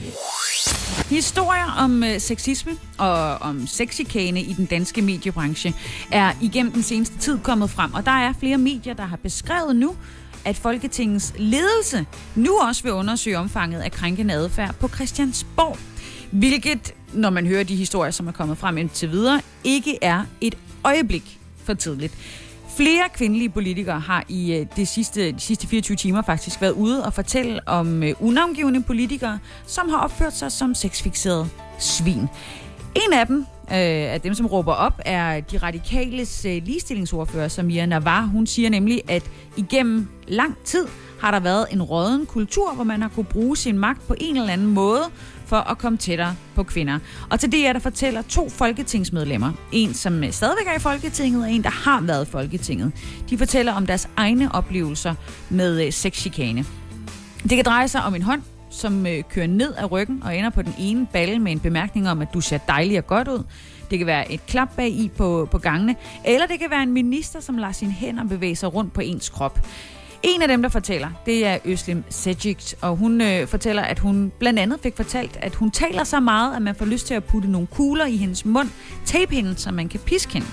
[1.11, 5.75] Historier om øh, sexisme og om sexikane i den danske mediebranche
[6.13, 9.77] er igennem den seneste tid kommet frem, og der er flere medier, der har beskrevet
[9.77, 9.97] nu,
[10.45, 12.07] at Folketingets ledelse
[12.37, 15.79] nu også vil undersøge omfanget af krænkende adfærd på Christiansborg.
[16.31, 20.55] Hvilket, når man hører de historier, som er kommet frem indtil videre, ikke er et
[20.85, 22.15] øjeblik for tidligt.
[22.77, 27.05] Flere kvindelige politikere har i øh, de sidste, de sidste 24 timer faktisk været ude
[27.05, 31.49] og fortælle om øh, unavngivende politikere, som har opført sig som sexfixerede
[31.79, 32.29] svin.
[32.95, 33.77] En af dem, øh,
[34.13, 38.23] af dem, som råber op, er de radikales øh, ligestillingsordfører, Samia Navar.
[38.23, 40.87] Hun siger nemlig, at igennem lang tid
[41.21, 44.37] har der været en råden kultur, hvor man har kunne bruge sin magt på en
[44.37, 45.03] eller anden måde
[45.51, 46.99] for at komme tættere på kvinder.
[47.31, 49.53] Og til det er der fortæller to folketingsmedlemmer.
[49.73, 52.93] En, som øh, stadigvæk er i Folketinget, og en, der har været i Folketinget.
[53.31, 55.15] De fortæller om deres egne oplevelser
[55.49, 56.65] med øh, sexchikane.
[57.43, 60.51] Det kan dreje sig om en hånd, som øh, kører ned af ryggen og ender
[60.51, 63.43] på den ene balle med en bemærkning om, at du ser dejlig og godt ud.
[63.91, 66.93] Det kan være et klap bag i på, på gangene, eller det kan være en
[66.93, 69.61] minister, som lader sine hænder bevæge sig rundt på ens krop.
[70.23, 74.33] En af dem, der fortæller, det er Øslim Sejic, og hun øh, fortæller, at hun
[74.39, 77.25] blandt andet fik fortalt, at hun taler så meget, at man får lyst til at
[77.25, 78.69] putte nogle kugler i hendes mund,
[79.05, 80.47] tape hende, så man kan piske hende.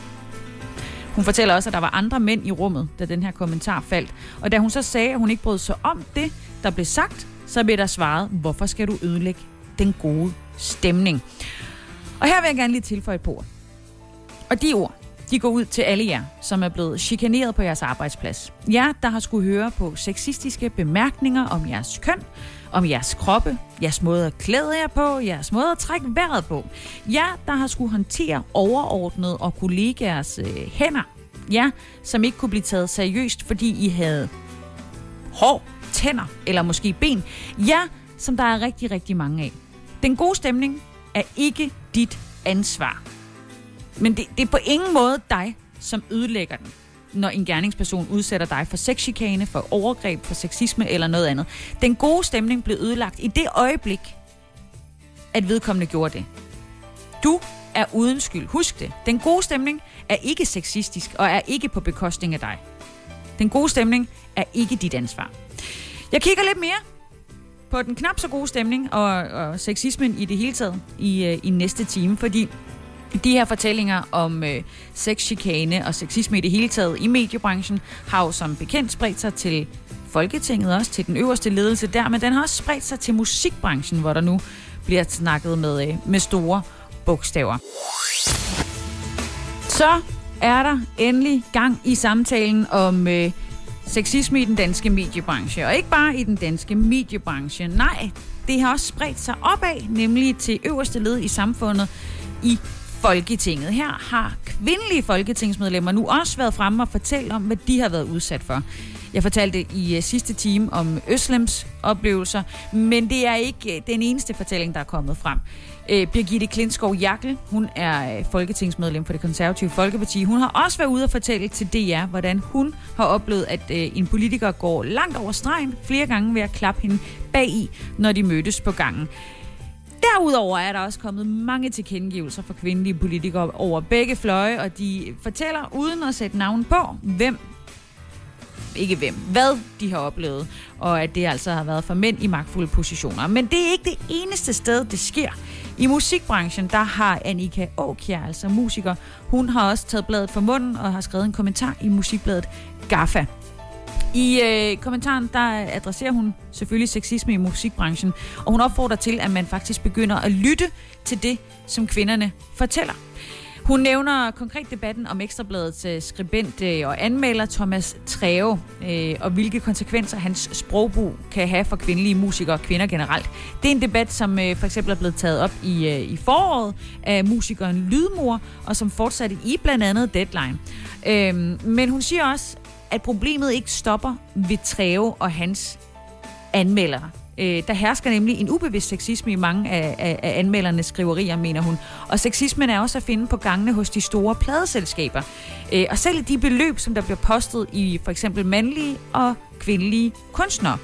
[1.16, 4.14] Hun fortæller også, at der var andre mænd i rummet, da den her kommentar faldt.
[4.42, 7.28] Og da hun så sagde, at hun ikke brød sig om det, der blev sagt,
[7.46, 9.40] så blev der svaret, hvorfor skal du ødelægge
[9.80, 11.24] den gode stemning?
[12.20, 13.46] Og her vil jeg gerne lige tilføje et par ord.
[14.50, 14.94] Og de ord,
[15.32, 18.54] de går ud til alle jer, som er blevet chikaneret på jeres arbejdsplads.
[18.68, 22.24] Jer, der har skulle høre på sexistiske bemærkninger om jeres køn,
[22.72, 26.68] om jeres kroppe, jeres måde at klæde jer på, jeres måde at trække vejret på.
[27.14, 31.04] Jer, der har skulle håndtere overordnet og kollegaers øh, hænder.
[31.54, 31.72] Jer,
[32.04, 34.30] som ikke kunne blive taget seriøst, fordi I havde
[35.34, 35.64] hår,
[35.94, 37.24] tænder eller måske ben.
[37.58, 39.52] Jer, som der er rigtig, rigtig mange af.
[40.04, 40.82] Den gode stemning
[41.14, 43.17] er ikke dit ansvar.
[44.00, 46.74] Men det, det er på ingen måde dig, som ødelægger den,
[47.14, 51.46] når en gerningsperson udsætter dig for sexchikane, for overgreb, for sexisme eller noget andet.
[51.82, 54.00] Den gode stemning blev ødelagt i det øjeblik,
[55.34, 56.26] at vedkommende gjorde det.
[57.24, 57.40] Du
[57.76, 58.48] er uden skyld.
[58.48, 58.92] Husk det.
[59.06, 62.58] Den gode stemning er ikke sexistisk og er ikke på bekostning af dig.
[63.40, 65.32] Den gode stemning er ikke dit ansvar.
[66.12, 66.78] Jeg kigger lidt mere
[67.70, 71.40] på den knap så gode stemning og, og sexismen i det hele taget i, øh,
[71.44, 72.50] i næste time, fordi
[73.24, 78.26] de her fortællinger om øh, sexchikane og sexisme i det hele taget i mediebranchen har
[78.26, 79.68] jo som bekendt spredt sig til
[80.10, 84.00] Folketinget også, til den øverste ledelse der, men den har også spredt sig til musikbranchen,
[84.00, 84.40] hvor der nu
[84.86, 86.62] bliver snakket med, øh, med store
[87.06, 87.58] bogstaver.
[89.70, 90.02] Så
[90.42, 93.32] er der endelig gang i samtalen om øh,
[93.86, 95.66] sexisme i den danske mediebranche.
[95.66, 97.68] Og ikke bare i den danske mediebranche.
[97.68, 98.10] Nej,
[98.48, 101.90] det har også spredt sig opad, nemlig til øverste led i samfundet
[102.44, 102.60] i
[103.02, 103.74] Folketinget.
[103.74, 108.04] Her har kvindelige folketingsmedlemmer nu også været fremme og fortælle om, hvad de har været
[108.04, 108.64] udsat for.
[109.14, 112.44] Jeg fortalte i øh, sidste time om Øslems oplevelser,
[112.74, 115.40] men det er ikke øh, den eneste fortælling, der er kommet frem.
[115.90, 120.24] Øh, Birgitte Klinskov Jakkel, hun er folketingsmedlem for det konservative Folkeparti.
[120.24, 124.08] Hun har også været ude og fortælle til DR, hvordan hun har oplevet, at en
[124.08, 127.00] politiker går langt over stregen flere gange ved at klappe hende
[127.34, 129.08] bag i, når de mødtes på gangen.
[130.14, 135.16] Derudover er der også kommet mange tilkendegivelser fra kvindelige politikere over begge fløje, og de
[135.22, 137.38] fortæller uden at sætte navn på, hvem
[138.78, 140.48] ikke hvem, hvad de har oplevet,
[140.80, 143.28] og at det altså har været for mænd i magtfulde positioner.
[143.28, 145.30] Men det er ikke det eneste sted, det sker.
[145.78, 148.96] I musikbranchen, der har Annika Åkjær, altså musiker,
[149.28, 152.50] hun har også taget bladet for munden og har skrevet en kommentar i musikbladet
[152.90, 153.26] Gaffa.
[154.14, 158.14] I øh, kommentaren, der adresserer hun selvfølgelig sexisme i musikbranchen,
[158.46, 160.66] og hun opfordrer til, at man faktisk begynder at lytte
[161.06, 161.38] til det,
[161.68, 162.94] som kvinderne fortæller.
[163.68, 169.30] Hun nævner konkret debatten om Ekstrabladets øh, skribent øh, og anmelder Thomas Treve, øh, og
[169.30, 173.30] hvilke konsekvenser hans sprogbrug kan have for kvindelige musikere og kvinder generelt.
[173.64, 177.26] Det er en debat, som for eksempel er blevet taget op i, i foråret af
[177.26, 180.58] musikeren Lydmor, og som fortsatte i blandt andet Deadline.
[181.08, 182.58] Øhm, men hun siger også,
[182.92, 185.80] at problemet ikke stopper ved Treve og hans
[186.54, 187.10] anmeldere.
[187.38, 191.62] Øh, der hersker nemlig en ubevidst sexisme i mange af, af, af anmeldernes skriverier, mener
[191.62, 191.78] hun.
[192.10, 195.22] Og sexismen er også at finde på gangene hos de store pladeselskaber.
[195.74, 200.12] Øh, og selv de beløb, som der bliver postet i for eksempel mandlige og kvindelige
[200.32, 200.78] kunstnere.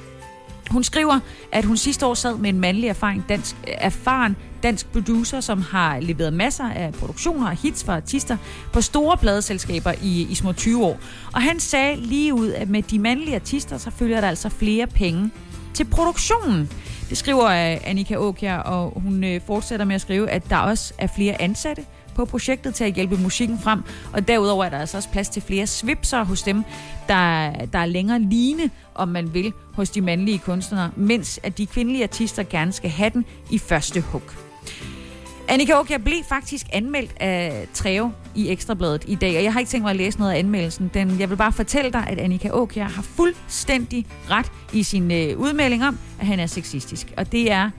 [0.71, 1.19] Hun skriver,
[1.51, 5.99] at hun sidste år sad med en mandlig erfaring dansk, erfaren dansk producer, som har
[5.99, 8.37] leveret masser af produktioner og hits for artister
[8.73, 10.99] på store pladeselskaber i, i små 20 år.
[11.33, 14.87] Og han sagde lige ud, at med de mandlige artister, så følger der altså flere
[14.87, 15.31] penge
[15.73, 16.69] til produktionen.
[17.09, 20.93] Det skriver øh, Annika Åkjær, og hun øh, fortsætter med at skrive, at der også
[20.97, 21.85] er flere ansatte
[22.15, 23.83] på projektet til at hjælpe musikken frem.
[24.13, 26.63] Og derudover er der altså også plads til flere svipser hos dem,
[27.07, 31.65] der, der er længere line, om man vil, hos de mandlige kunstnere, mens at de
[31.65, 34.42] kvindelige artister gerne skal have den i første hug.
[35.47, 39.69] Annika Åkjær blev faktisk anmeldt af Treo i Ekstrabladet i dag, og jeg har ikke
[39.69, 40.91] tænkt mig at læse noget af anmeldelsen.
[40.93, 45.39] Den, jeg vil bare fortælle dig, at Annika Åkjær har fuldstændig ret i sin øh,
[45.39, 47.13] udmelding om, at han er sexistisk.
[47.17, 47.69] Og det er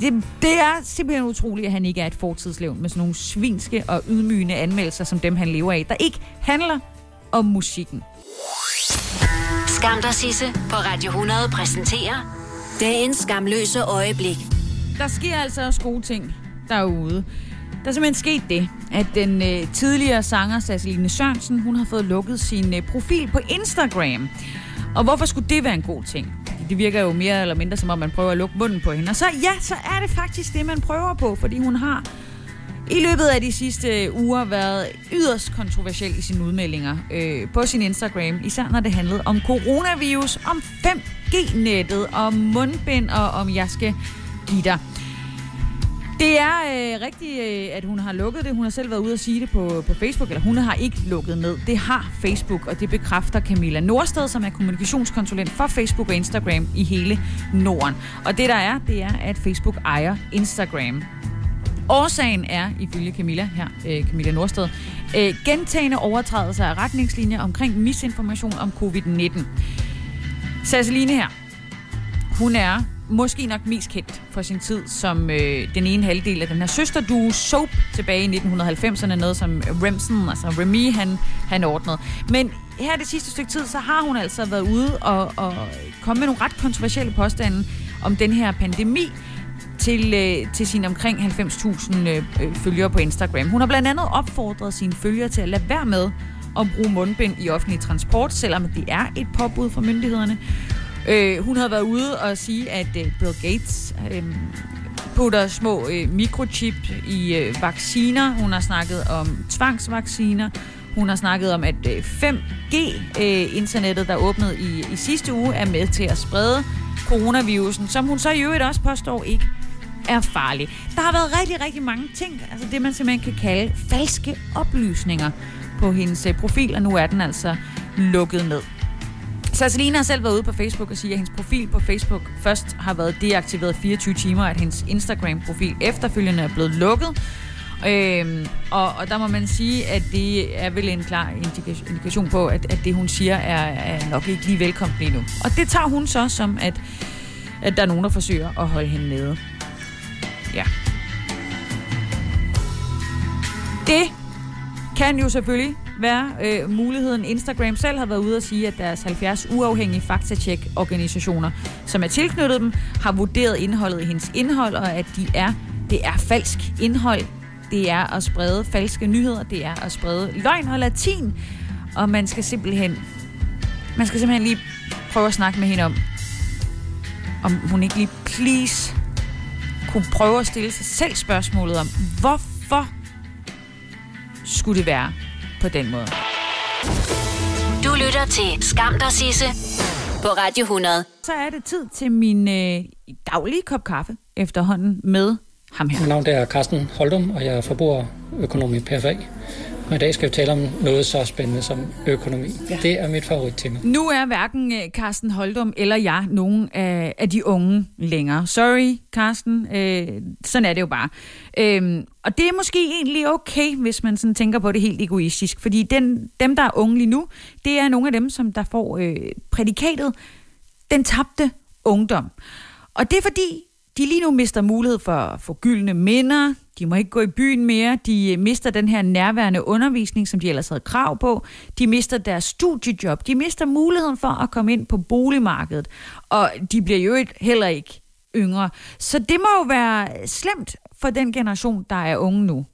[0.00, 3.84] det, det er simpelthen utroligt, at han ikke er et fortidslevn med sådan nogle svinske
[3.88, 6.78] og ydmygende anmeldelser, som dem han lever af, der ikke handler
[7.32, 8.02] om musikken.
[9.66, 12.44] Skam dig, Sisse, på Radio 100 præsenterer
[12.80, 14.53] dagens skamløse øjeblik.
[14.98, 16.34] Der sker altså også gode ting
[16.68, 17.24] derude.
[17.84, 22.04] Der er simpelthen sket det, at den øh, tidligere sanger Sasseline Sørensen, hun har fået
[22.04, 24.28] lukket sin øh, profil på Instagram.
[24.96, 26.32] Og hvorfor skulle det være en god ting?
[26.68, 29.10] Det virker jo mere eller mindre som om, man prøver at lukke munden på hende.
[29.10, 32.04] Og så ja, så er det faktisk det, man prøver på, fordi hun har
[32.90, 37.66] i løbet af de sidste øh, uger været yderst kontroversiel i sine udmeldinger øh, på
[37.66, 43.70] sin Instagram, især når det handlede om coronavirus, om 5G-nettet, om mundbind og om jeg
[43.70, 43.94] skal
[44.54, 44.78] give dig.
[46.18, 48.54] Det er øh, rigtigt, øh, at hun har lukket det.
[48.54, 50.96] Hun har selv været ude og sige det på, på Facebook, eller hun har ikke
[51.06, 51.58] lukket ned.
[51.66, 56.68] Det har Facebook, og det bekræfter Camilla Nordsted, som er kommunikationskonsulent for Facebook og Instagram
[56.76, 57.18] i hele
[57.54, 57.94] Norden.
[58.24, 61.02] Og det der er, det er, at Facebook ejer Instagram.
[61.88, 64.68] Årsagen er, ifølge Camilla her, øh, Camilla Nordsted,
[65.18, 69.40] øh, gentagende overtrædelser af retningslinjer omkring misinformation om covid-19.
[70.64, 71.28] Sasseline her,
[72.38, 76.48] hun er måske nok mest kendt for sin tid som øh, den ene halvdel af
[76.48, 81.98] den her søsterduo Soap tilbage i 1990'erne, noget som Remsen, altså Remy, han, han ordnede.
[82.30, 82.50] Men
[82.80, 85.54] her det sidste stykke tid, så har hun altså været ude og, og
[86.02, 87.64] komme med nogle ret kontroversielle påstande
[88.04, 89.12] om den her pandemi,
[89.78, 93.48] til, øh, til sine omkring 90.000 øh, øh, følgere på Instagram.
[93.48, 96.10] Hun har blandt andet opfordret sine følgere til at lade være med
[96.60, 100.38] at bruge mundbind i offentlig transport, selvom det er et påbud fra myndighederne.
[101.08, 104.22] Øh, hun havde været ude og sige, at øh, Bill Gates øh,
[105.16, 106.74] putter små øh, mikrochip
[107.08, 108.30] i øh, vacciner.
[108.30, 110.50] Hun har snakket om tvangsvacciner.
[110.94, 115.66] Hun har snakket om, at øh, 5G-internettet, øh, der åbnede i, i sidste uge, er
[115.66, 116.64] med til at sprede
[117.06, 119.44] coronavirusen, som hun så i øvrigt også påstår ikke
[120.08, 120.68] er farlig.
[120.94, 125.30] Der har været rigtig, rigtig mange ting, altså det man simpelthen kan kalde falske oplysninger
[125.78, 127.56] på hendes øh, profil, og nu er den altså
[127.96, 128.60] lukket ned.
[129.54, 132.76] Sasselina har selv været ude på Facebook og siger, at hendes profil på Facebook først
[132.80, 137.08] har været deaktiveret 24 timer, at hendes Instagram-profil efterfølgende er blevet lukket.
[137.86, 141.30] Øhm, og, og der må man sige, at det er vel en klar
[141.88, 145.18] indikation på, at, at det hun siger er, er nok ikke lige velkommen lige nu.
[145.44, 146.80] Og det tager hun så som, at,
[147.62, 149.36] at der er nogen, der forsøger at holde hende nede.
[150.54, 150.64] Ja.
[153.86, 154.02] Det
[154.96, 157.24] kan jo selvfølgelig være øh, muligheden.
[157.24, 161.50] Instagram selv har været ude og sige, at deres 70 uafhængige faktatjek-organisationer,
[161.86, 165.52] som er tilknyttet dem, har vurderet indholdet i hendes indhold, og at de er,
[165.90, 167.20] det er falsk indhold.
[167.70, 169.42] Det er at sprede falske nyheder.
[169.42, 171.34] Det er at sprede løgn og latin.
[171.96, 172.98] Og man skal simpelthen,
[173.98, 174.58] man skal simpelthen lige
[175.12, 175.94] prøve at snakke med hende om,
[177.44, 178.94] om hun ikke lige please
[179.92, 181.86] kunne prøve at stille sig selv spørgsmålet om,
[182.20, 182.88] hvorfor
[184.44, 185.12] skulle det være
[185.64, 186.06] på den måde.
[187.84, 189.44] Du lytter til Skam dig, Sisse
[190.22, 191.04] på Radio 100.
[191.22, 192.84] Så er det tid til min øh,
[193.32, 195.36] daglige kop kaffe efterhånden med
[195.72, 196.00] ham her.
[196.00, 199.16] Mit navn er Carsten Holdum, og jeg er forbrugerøkonom i PFA.
[199.86, 202.48] Og i dag skal vi tale om noget så spændende som økonomi.
[202.70, 202.78] Ja.
[202.82, 203.78] Det er mit favorittema.
[203.82, 208.46] Nu er hverken øh, Carsten Holdum eller jeg nogen af, af de unge længere.
[208.46, 209.76] Sorry, Carsten.
[209.76, 210.08] Øh,
[210.44, 211.08] sådan er det jo bare.
[211.58, 215.60] Øhm, og det er måske egentlig okay, hvis man sådan tænker på det helt egoistisk.
[215.60, 217.26] Fordi den, dem, der er unge lige nu,
[217.64, 219.16] det er nogle af dem, som der får øh,
[219.50, 220.14] prædikatet
[220.90, 221.50] den tabte
[221.84, 222.30] ungdom.
[222.94, 223.62] Og det er fordi,
[223.96, 227.26] de lige nu mister mulighed for at få gyldne minder, de må ikke gå i
[227.26, 231.44] byen mere, de mister den her nærværende undervisning, som de ellers havde krav på,
[231.78, 235.88] de mister deres studiejob, de mister muligheden for at komme ind på boligmarkedet,
[236.28, 238.00] og de bliver jo heller ikke
[238.36, 238.70] yngre.
[238.98, 242.66] Så det må jo være slemt for den generation, der er unge nu.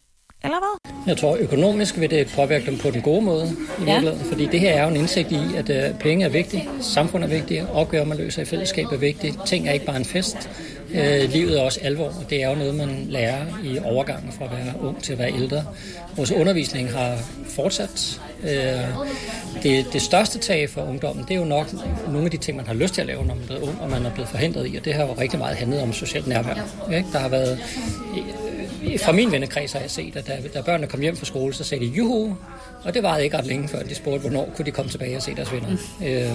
[0.45, 0.93] Eller hvad?
[1.07, 3.93] Jeg tror, økonomisk vil det påvirke dem på den gode måde i Ja.
[3.93, 7.33] virkeligheden, fordi det her er jo en indsigt i, at øh, penge er vigtige, samfundet
[7.33, 10.51] er vigtigt, opgaver man løser i fællesskab er vigtigt, ting er ikke bare en fest,
[10.95, 14.45] øh, livet er også alvor, og det er jo noget, man lærer i overgangen fra
[14.45, 15.65] at være ung til at være ældre.
[16.17, 17.17] Vores undervisning har
[17.49, 18.21] fortsat.
[18.43, 18.51] Øh,
[19.63, 21.67] det, det største tag for ungdommen, det er jo nok
[22.07, 23.81] nogle af de ting, man har lyst til at lave, når man er blevet ung,
[23.81, 26.27] og man er blevet forhindret i, og det har jo rigtig meget handlet om socialt
[26.27, 26.55] nærvær.
[26.93, 27.09] Ikke?
[27.13, 27.59] Der har været
[28.99, 31.65] fra min vennekreds har jeg set, at da, da børnene kom hjem fra skole, så
[31.65, 32.37] sagde de juhu,
[32.85, 35.23] og det varede ikke ret længe før de spurgte, hvornår kunne de komme tilbage og
[35.23, 35.69] se deres venner.
[35.69, 36.07] Mm.
[36.07, 36.31] Øh,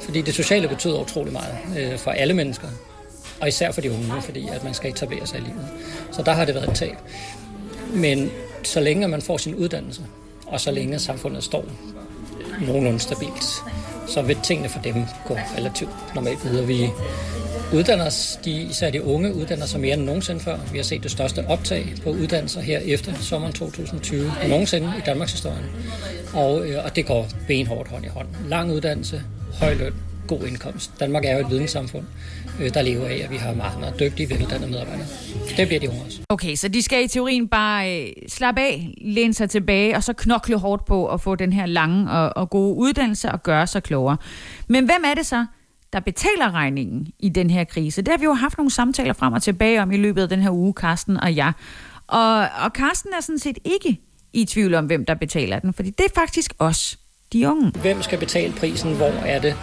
[0.00, 2.68] fordi det sociale betyder utrolig meget øh, for alle mennesker,
[3.42, 5.68] og især for de unge, fordi at man skal etablere sig i livet.
[6.12, 6.96] Så der har det været et tab.
[7.94, 8.30] Men
[8.64, 10.02] så længe man får sin uddannelse,
[10.46, 11.64] og så længe samfundet står
[12.66, 13.62] nogenlunde stabilt,
[14.08, 14.94] så vil tingene for dem
[15.26, 16.66] gå relativt normalt videre.
[16.66, 16.90] Vi
[17.72, 20.58] uddanner os, de, især de unge uddanner sig mere end nogensinde før.
[20.72, 25.32] Vi har set det største optag på uddannelser her efter sommeren 2020 nogensinde i Danmarks
[25.32, 25.64] historie.
[26.34, 28.28] Og, øh, og det går benhårdt hånd i hånd.
[28.48, 29.22] Lang uddannelse,
[29.60, 29.94] høj løn,
[30.36, 31.00] god indkomst.
[31.00, 32.04] Danmark er jo et videnssamfund,
[32.60, 35.06] øh, der lever af, at vi har meget, meget dygtige, veluddannede medarbejdere.
[35.56, 36.20] Det bliver de unge også.
[36.28, 40.12] Okay, så de skal i teorien bare øh, slappe af, læne sig tilbage, og så
[40.12, 43.82] knokle hårdt på at få den her lange og, og gode uddannelse og gøre sig
[43.82, 44.16] klogere.
[44.68, 45.46] Men hvem er det så,
[45.92, 48.02] der betaler regningen i den her krise?
[48.02, 50.40] Det har vi jo haft nogle samtaler frem og tilbage om i løbet af den
[50.40, 51.52] her uge, Karsten og jeg.
[52.06, 54.00] Og, og Karsten er sådan set ikke
[54.32, 56.98] i tvivl om, hvem der betaler den, fordi det er faktisk os,
[57.32, 57.70] de unge.
[57.70, 58.96] Hvem skal betale prisen?
[58.96, 59.56] Hvor er det?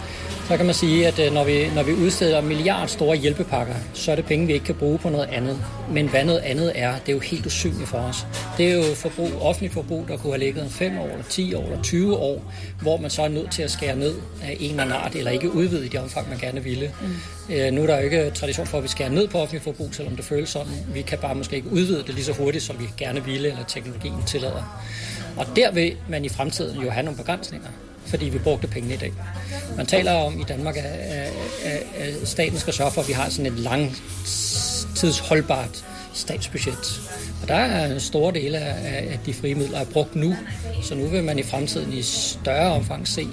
[0.50, 4.12] Så kan man sige, at øh, når vi, når vi udsteder milliard store hjælpepakker, så
[4.12, 5.58] er det penge, vi ikke kan bruge på noget andet.
[5.90, 8.26] Men hvad noget andet er, det er jo helt usynligt for os.
[8.58, 11.64] Det er jo forbrug, offentlig forbrug, der kunne have ligget 5 år, eller 10 år,
[11.64, 14.82] eller 20 år, hvor man så er nødt til at skære ned af en eller
[14.82, 16.92] anden art, eller ikke udvide i det omfang, man gerne ville.
[17.00, 17.54] Mm.
[17.54, 19.88] Øh, nu er der jo ikke tradition for, at vi skærer ned på offentlig forbrug,
[19.94, 20.72] selvom det føles sådan.
[20.94, 23.64] Vi kan bare måske ikke udvide det lige så hurtigt, som vi gerne ville, eller
[23.64, 24.82] teknologien tillader.
[25.36, 27.68] Og der vil man i fremtiden jo have nogle begrænsninger,
[28.06, 29.12] fordi vi brugte pengene i dag.
[29.76, 31.32] Man taler om i Danmark, at, at,
[31.64, 37.00] at, at staten skal sørge for, at vi har sådan et langtidsholdbart statsbudget.
[37.42, 40.36] Og der er en stor del af, af de frie midler er brugt nu,
[40.82, 43.26] så nu vil man i fremtiden i større omfang se,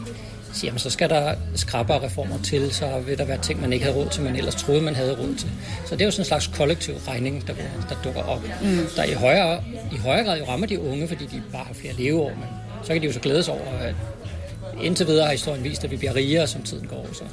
[0.64, 3.98] jamen, så skal der skrappere reformer til, så vil der være ting, man ikke havde
[3.98, 5.50] råd til, man ellers troede, man havde råd til.
[5.86, 7.54] Så det er jo sådan en slags kollektiv regning, der,
[7.90, 8.88] der dukker op, mm.
[8.96, 11.94] der i højere, i højere grad jo rammer de unge, fordi de bare har flere
[11.94, 12.46] leveår, men
[12.84, 13.96] så kan de jo så glædes over, at
[14.84, 17.08] indtil videre har historien vist, at vi bliver rigere, som tiden går.
[17.14, 17.24] Så,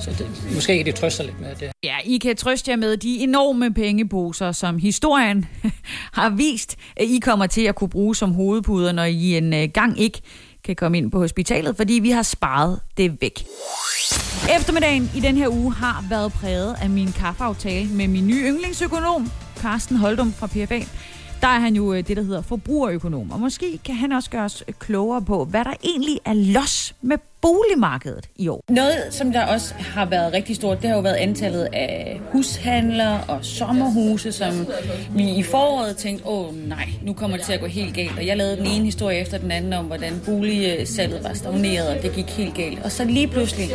[0.00, 1.70] så det, måske kan de trøste lidt med det.
[1.84, 5.46] Ja, I kan trøste jer med de enorme pengeposer, som historien
[6.18, 9.68] har vist, at I kommer til at kunne bruge som hovedpuder, når I en øh,
[9.74, 10.20] gang ikke
[10.64, 13.46] kan komme ind på hospitalet, fordi vi har sparet det væk.
[14.56, 19.30] Eftermiddagen i den her uge har været præget af min kaffeaftale med min nye yndlingsøkonom,
[19.56, 20.80] Carsten Holdum fra PFA.
[21.40, 24.44] Der er han jo øh, det, der hedder forbrugerøkonom, og måske kan han også gøre
[24.44, 28.64] os øh, klogere på, hvad der egentlig er los med boligmarkedet i år?
[28.68, 33.18] Noget, som der også har været rigtig stort, det har jo været antallet af hushandler
[33.28, 34.66] og sommerhuse, som
[35.10, 38.18] vi i foråret tænkte, åh nej, nu kommer det til at gå helt galt.
[38.18, 42.02] Og jeg lavede den ene historie efter den anden om, hvordan boligsalget var stagneret, og
[42.02, 42.84] det gik helt galt.
[42.84, 43.68] Og så lige pludselig,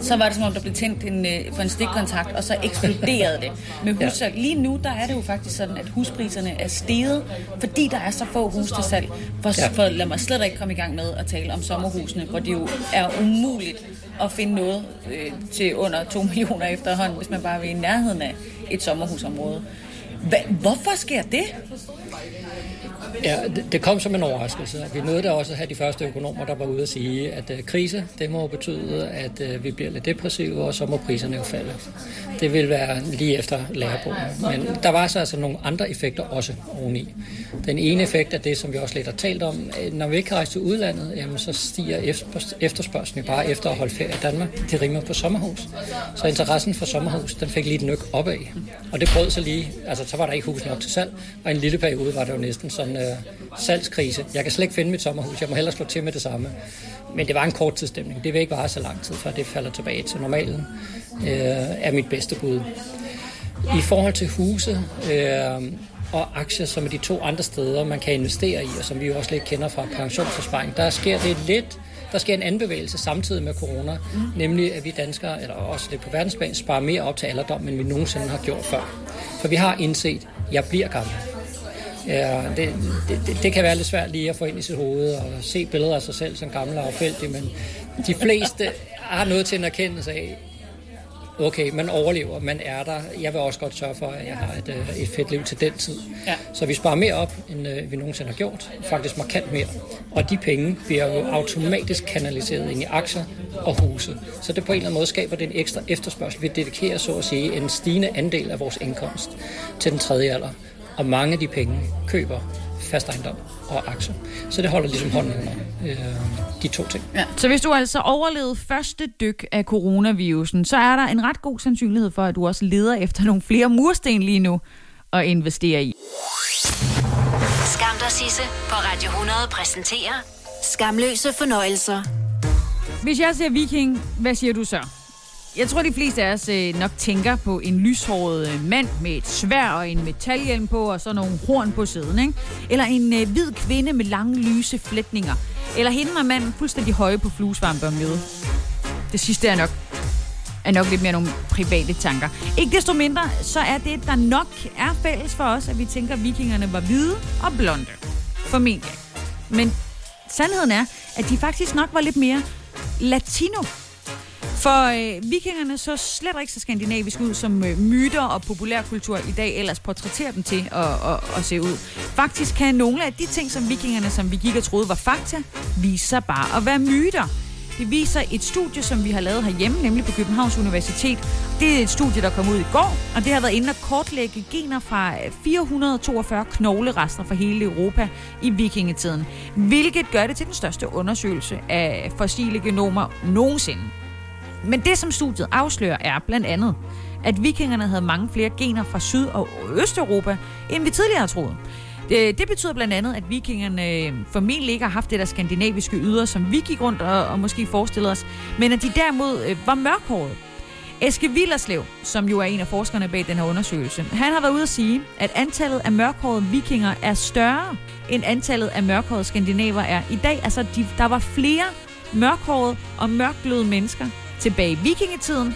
[0.00, 2.56] så var det som om, der blev tændt en, øh, for en stikkontakt, og så
[2.62, 3.50] eksploderede det
[3.84, 4.34] med hussalg.
[4.34, 7.24] Lige nu, der er det jo faktisk sådan, at huspriserne er steget,
[7.60, 9.08] fordi der er så få hus til salg.
[9.42, 12.38] For, for lad mig slet ikke komme i gang med at tale om sommerhusene, hvor
[12.38, 13.86] det jo er umuligt
[14.20, 18.22] at finde noget øh, til under 2 millioner efterhånden, hvis man bare vil i nærheden
[18.22, 18.34] af
[18.70, 19.62] et sommerhusområde.
[20.28, 21.44] Hva, hvorfor sker det?
[23.24, 24.84] Ja, det, det kom som en overraskelse.
[24.94, 27.50] Vi nåede da også at have de første økonomer, der var ude at sige, at
[27.50, 31.36] uh, krise, det må betyde, at øh, vi bliver lidt depressive, og så må priserne
[31.36, 31.72] jo falde.
[32.40, 34.18] Det vil være lige efter lærebogen.
[34.40, 37.14] Men der var så altså nogle andre effekter også oveni.
[37.66, 39.70] Den ene effekt er det, som vi også lidt har talt om.
[39.92, 42.14] Når vi ikke rejser til udlandet, jamen, så stiger
[42.60, 44.70] efterspørgselen bare efter at holde ferie i Danmark.
[44.70, 45.68] Det rimer på sommerhus.
[46.16, 48.38] Så interessen for sommerhus, den fik lige et nyk opad.
[48.92, 51.12] Og det brød så lige, altså så var der ikke hus nok til salg,
[51.44, 54.24] og en lille periode var det jo næsten sådan øh, salgskrise.
[54.34, 56.48] Jeg kan slet ikke finde mit sommerhus, jeg må hellere slå til med det samme.
[57.14, 58.24] Men det var en kort tidsstemning.
[58.24, 60.66] Det vil ikke vare så lang tid, før det falder tilbage til normalen,
[61.20, 61.28] øh,
[61.82, 62.60] er mit bedste bud.
[63.78, 64.80] I forhold til huse
[65.12, 65.72] øh,
[66.12, 69.06] og aktier, som er de to andre steder, man kan investere i, og som vi
[69.06, 71.78] jo også lidt kender fra pensionsforsparing, der sker det lidt
[72.12, 74.20] der sker en anden bevægelse samtidig med corona, mm.
[74.36, 77.76] nemlig at vi danskere, eller også det på verdensplan, sparer mere op til alderdom, end
[77.76, 79.08] vi nogensinde har gjort før.
[79.40, 81.37] For vi har indset, at jeg bliver gammel.
[82.06, 82.74] Ja, det,
[83.08, 85.66] det, det kan være lidt svært lige at få ind i sit hoved og se
[85.66, 87.50] billeder af sig selv som gammel og affældig, men
[88.06, 90.38] de fleste har noget til en erkendelse af,
[91.38, 93.00] okay, man overlever, man er der.
[93.20, 95.60] Jeg vil også godt sørge for, at jeg har et, øh, et fedt liv til
[95.60, 95.98] den tid.
[96.26, 96.34] Ja.
[96.54, 98.70] Så vi sparer mere op, end øh, vi nogensinde har gjort.
[98.82, 99.66] Faktisk markant mere.
[100.10, 103.24] Og de penge bliver jo automatisk kanaliseret ind i aktier
[103.54, 104.16] og huse.
[104.42, 106.42] Så det på en eller anden måde skaber det en ekstra efterspørgsel.
[106.42, 109.30] Vi dedikerer så at sige en stigende andel af vores indkomst
[109.80, 110.48] til den tredje alder.
[110.98, 112.38] Og mange af de penge køber
[112.80, 113.36] fast ejendom
[113.68, 114.14] og aktier.
[114.50, 115.52] Så det holder ligesom hånden under
[115.86, 115.96] øh,
[116.62, 117.04] de to ting.
[117.14, 117.24] Ja.
[117.36, 121.58] Så hvis du altså overlevede første dyk af coronavirusen, så er der en ret god
[121.58, 124.60] sandsynlighed for, at du også leder efter nogle flere mursten lige nu
[125.12, 125.94] at investere i.
[127.64, 130.14] Skam dig, Sisse, på Radio 100 præsenterer
[130.62, 132.02] Skamløse fornøjelser.
[133.02, 134.80] Hvis jeg siger viking, hvad siger du så?
[135.58, 139.10] Jeg tror, de fleste af os øh, nok tænker på en lyshåret øh, mand med
[139.10, 142.32] et svær og en metalhjelm på, og så nogle horn på siden, ikke?
[142.70, 145.34] Eller en øh, hvid kvinde med lange, lyse flætninger.
[145.78, 147.92] Eller hende og manden fuldstændig høje på fluesvampe og.
[149.12, 149.70] Det sidste er nok
[150.64, 152.28] er nok lidt mere nogle private tanker.
[152.58, 154.48] Ikke desto mindre, så er det, der nok
[154.78, 157.86] er fælles for os, at vi tænker, at vikingerne var hvide og blonde.
[158.36, 158.92] Formentlig.
[159.48, 159.72] Men
[160.30, 160.84] sandheden er,
[161.16, 162.42] at de faktisk nok var lidt mere
[163.00, 163.62] latino
[164.58, 169.32] for øh, vikingerne så slet ikke så skandinavisk ud, som øh, myter og populærkultur i
[169.36, 171.76] dag ellers portrætterer dem til at, at, at se ud.
[171.96, 175.36] Faktisk kan nogle af de ting, som vikingerne, som vi gik og troede var fakta,
[175.82, 177.24] vise sig bare at være myter.
[177.78, 181.18] Det viser et studie, som vi har lavet herhjemme, nemlig på Københavns Universitet.
[181.60, 183.80] Det er et studie, der kom ud i går, og det har været inde at
[183.82, 188.08] kortlægge gener fra øh, 442 knoglerester fra hele Europa
[188.42, 193.82] i vikingetiden, hvilket gør det til den største undersøgelse af fossile genomer nogensinde.
[194.64, 196.74] Men det, som studiet afslører, er blandt andet,
[197.24, 199.48] at vikingerne havde mange flere gener fra Syd- og
[199.82, 200.36] Østeuropa,
[200.70, 201.56] end vi tidligere har troet.
[202.08, 205.96] Det, det betyder blandt andet, at vikingerne øh, formentlig ikke har haft det der skandinaviske
[205.96, 208.26] yder, som vi gik rundt og, og måske forestillede os,
[208.58, 210.34] men at de derimod øh, var mørkhårede.
[211.00, 214.52] Eske Villerslev, som jo er en af forskerne bag den her undersøgelse, han har været
[214.52, 217.76] ude at sige, at antallet af mørkhårede vikinger er større,
[218.08, 220.40] end antallet af mørkhårede skandinaver er i dag.
[220.44, 221.64] Altså, de, der var flere
[222.12, 224.06] mørkhårede og mørkløde mennesker
[224.40, 225.54] tilbage i vikingetiden,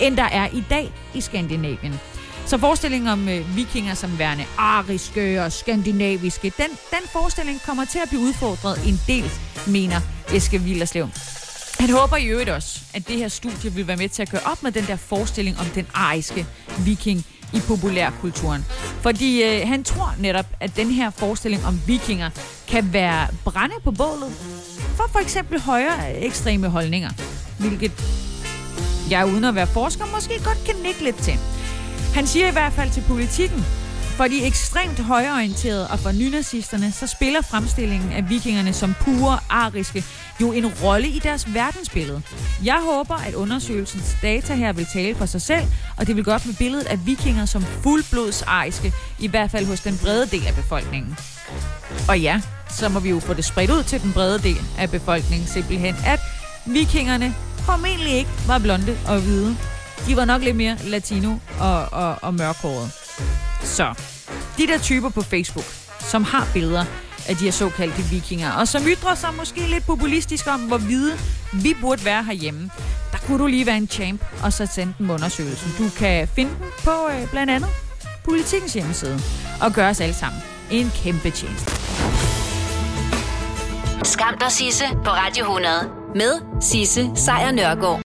[0.00, 2.00] end der er i dag i Skandinavien.
[2.46, 7.98] Så forestillingen om øh, vikinger som værende ariske og skandinaviske, den, den forestilling kommer til
[7.98, 9.30] at blive udfordret en del,
[9.66, 10.00] mener
[10.34, 11.08] Eske Villerslev.
[11.80, 14.40] Han håber i øvrigt også, at det her studie vil være med til at gøre
[14.44, 16.46] op med den der forestilling om den ariske
[16.84, 18.64] viking i populærkulturen.
[19.00, 22.30] Fordi øh, han tror netop, at den her forestilling om vikinger
[22.68, 24.32] kan være brænde på bålet
[24.96, 27.10] for for eksempel højere ekstreme holdninger
[27.58, 27.92] hvilket
[29.10, 31.38] jeg uden at være forsker måske godt kan nikke lidt til.
[32.14, 33.64] Han siger i hvert fald til politikken,
[34.16, 40.04] for de ekstremt højorienterede og for nynazisterne, så spiller fremstillingen af vikingerne som pure ariske
[40.40, 42.22] jo en rolle i deres verdensbillede.
[42.64, 45.64] Jeg håber, at undersøgelsens data her vil tale for sig selv,
[45.96, 49.66] og det vil gå op med billedet af vikinger som fuldblods ariske, i hvert fald
[49.66, 51.16] hos den brede del af befolkningen.
[52.08, 52.40] Og ja,
[52.76, 55.94] så må vi jo få det spredt ud til den brede del af befolkningen, simpelthen
[56.06, 56.20] at
[56.66, 59.56] vikingerne formentlig ikke var blonde og hvide.
[60.06, 62.90] De var nok lidt mere latino og, og, og mørkhåret.
[63.62, 63.94] Så,
[64.58, 65.66] de der typer på Facebook,
[65.98, 66.84] som har billeder
[67.28, 71.12] af de her såkaldte vikinger, og som ytrer sig måske lidt populistisk om, hvor hvide
[71.52, 72.70] vi burde være herhjemme,
[73.12, 75.72] der kunne du lige være en champ og så sende den undersøgelsen.
[75.78, 77.68] Du kan finde den på øh, blandt andet
[78.24, 79.20] politikens hjemmeside
[79.60, 81.72] og gøre os alle sammen en kæmpe tjeneste.
[84.02, 85.70] Skam dig, Sisse, på Radio 100.
[86.14, 87.94] Med Sisse Sejr Nørgaard.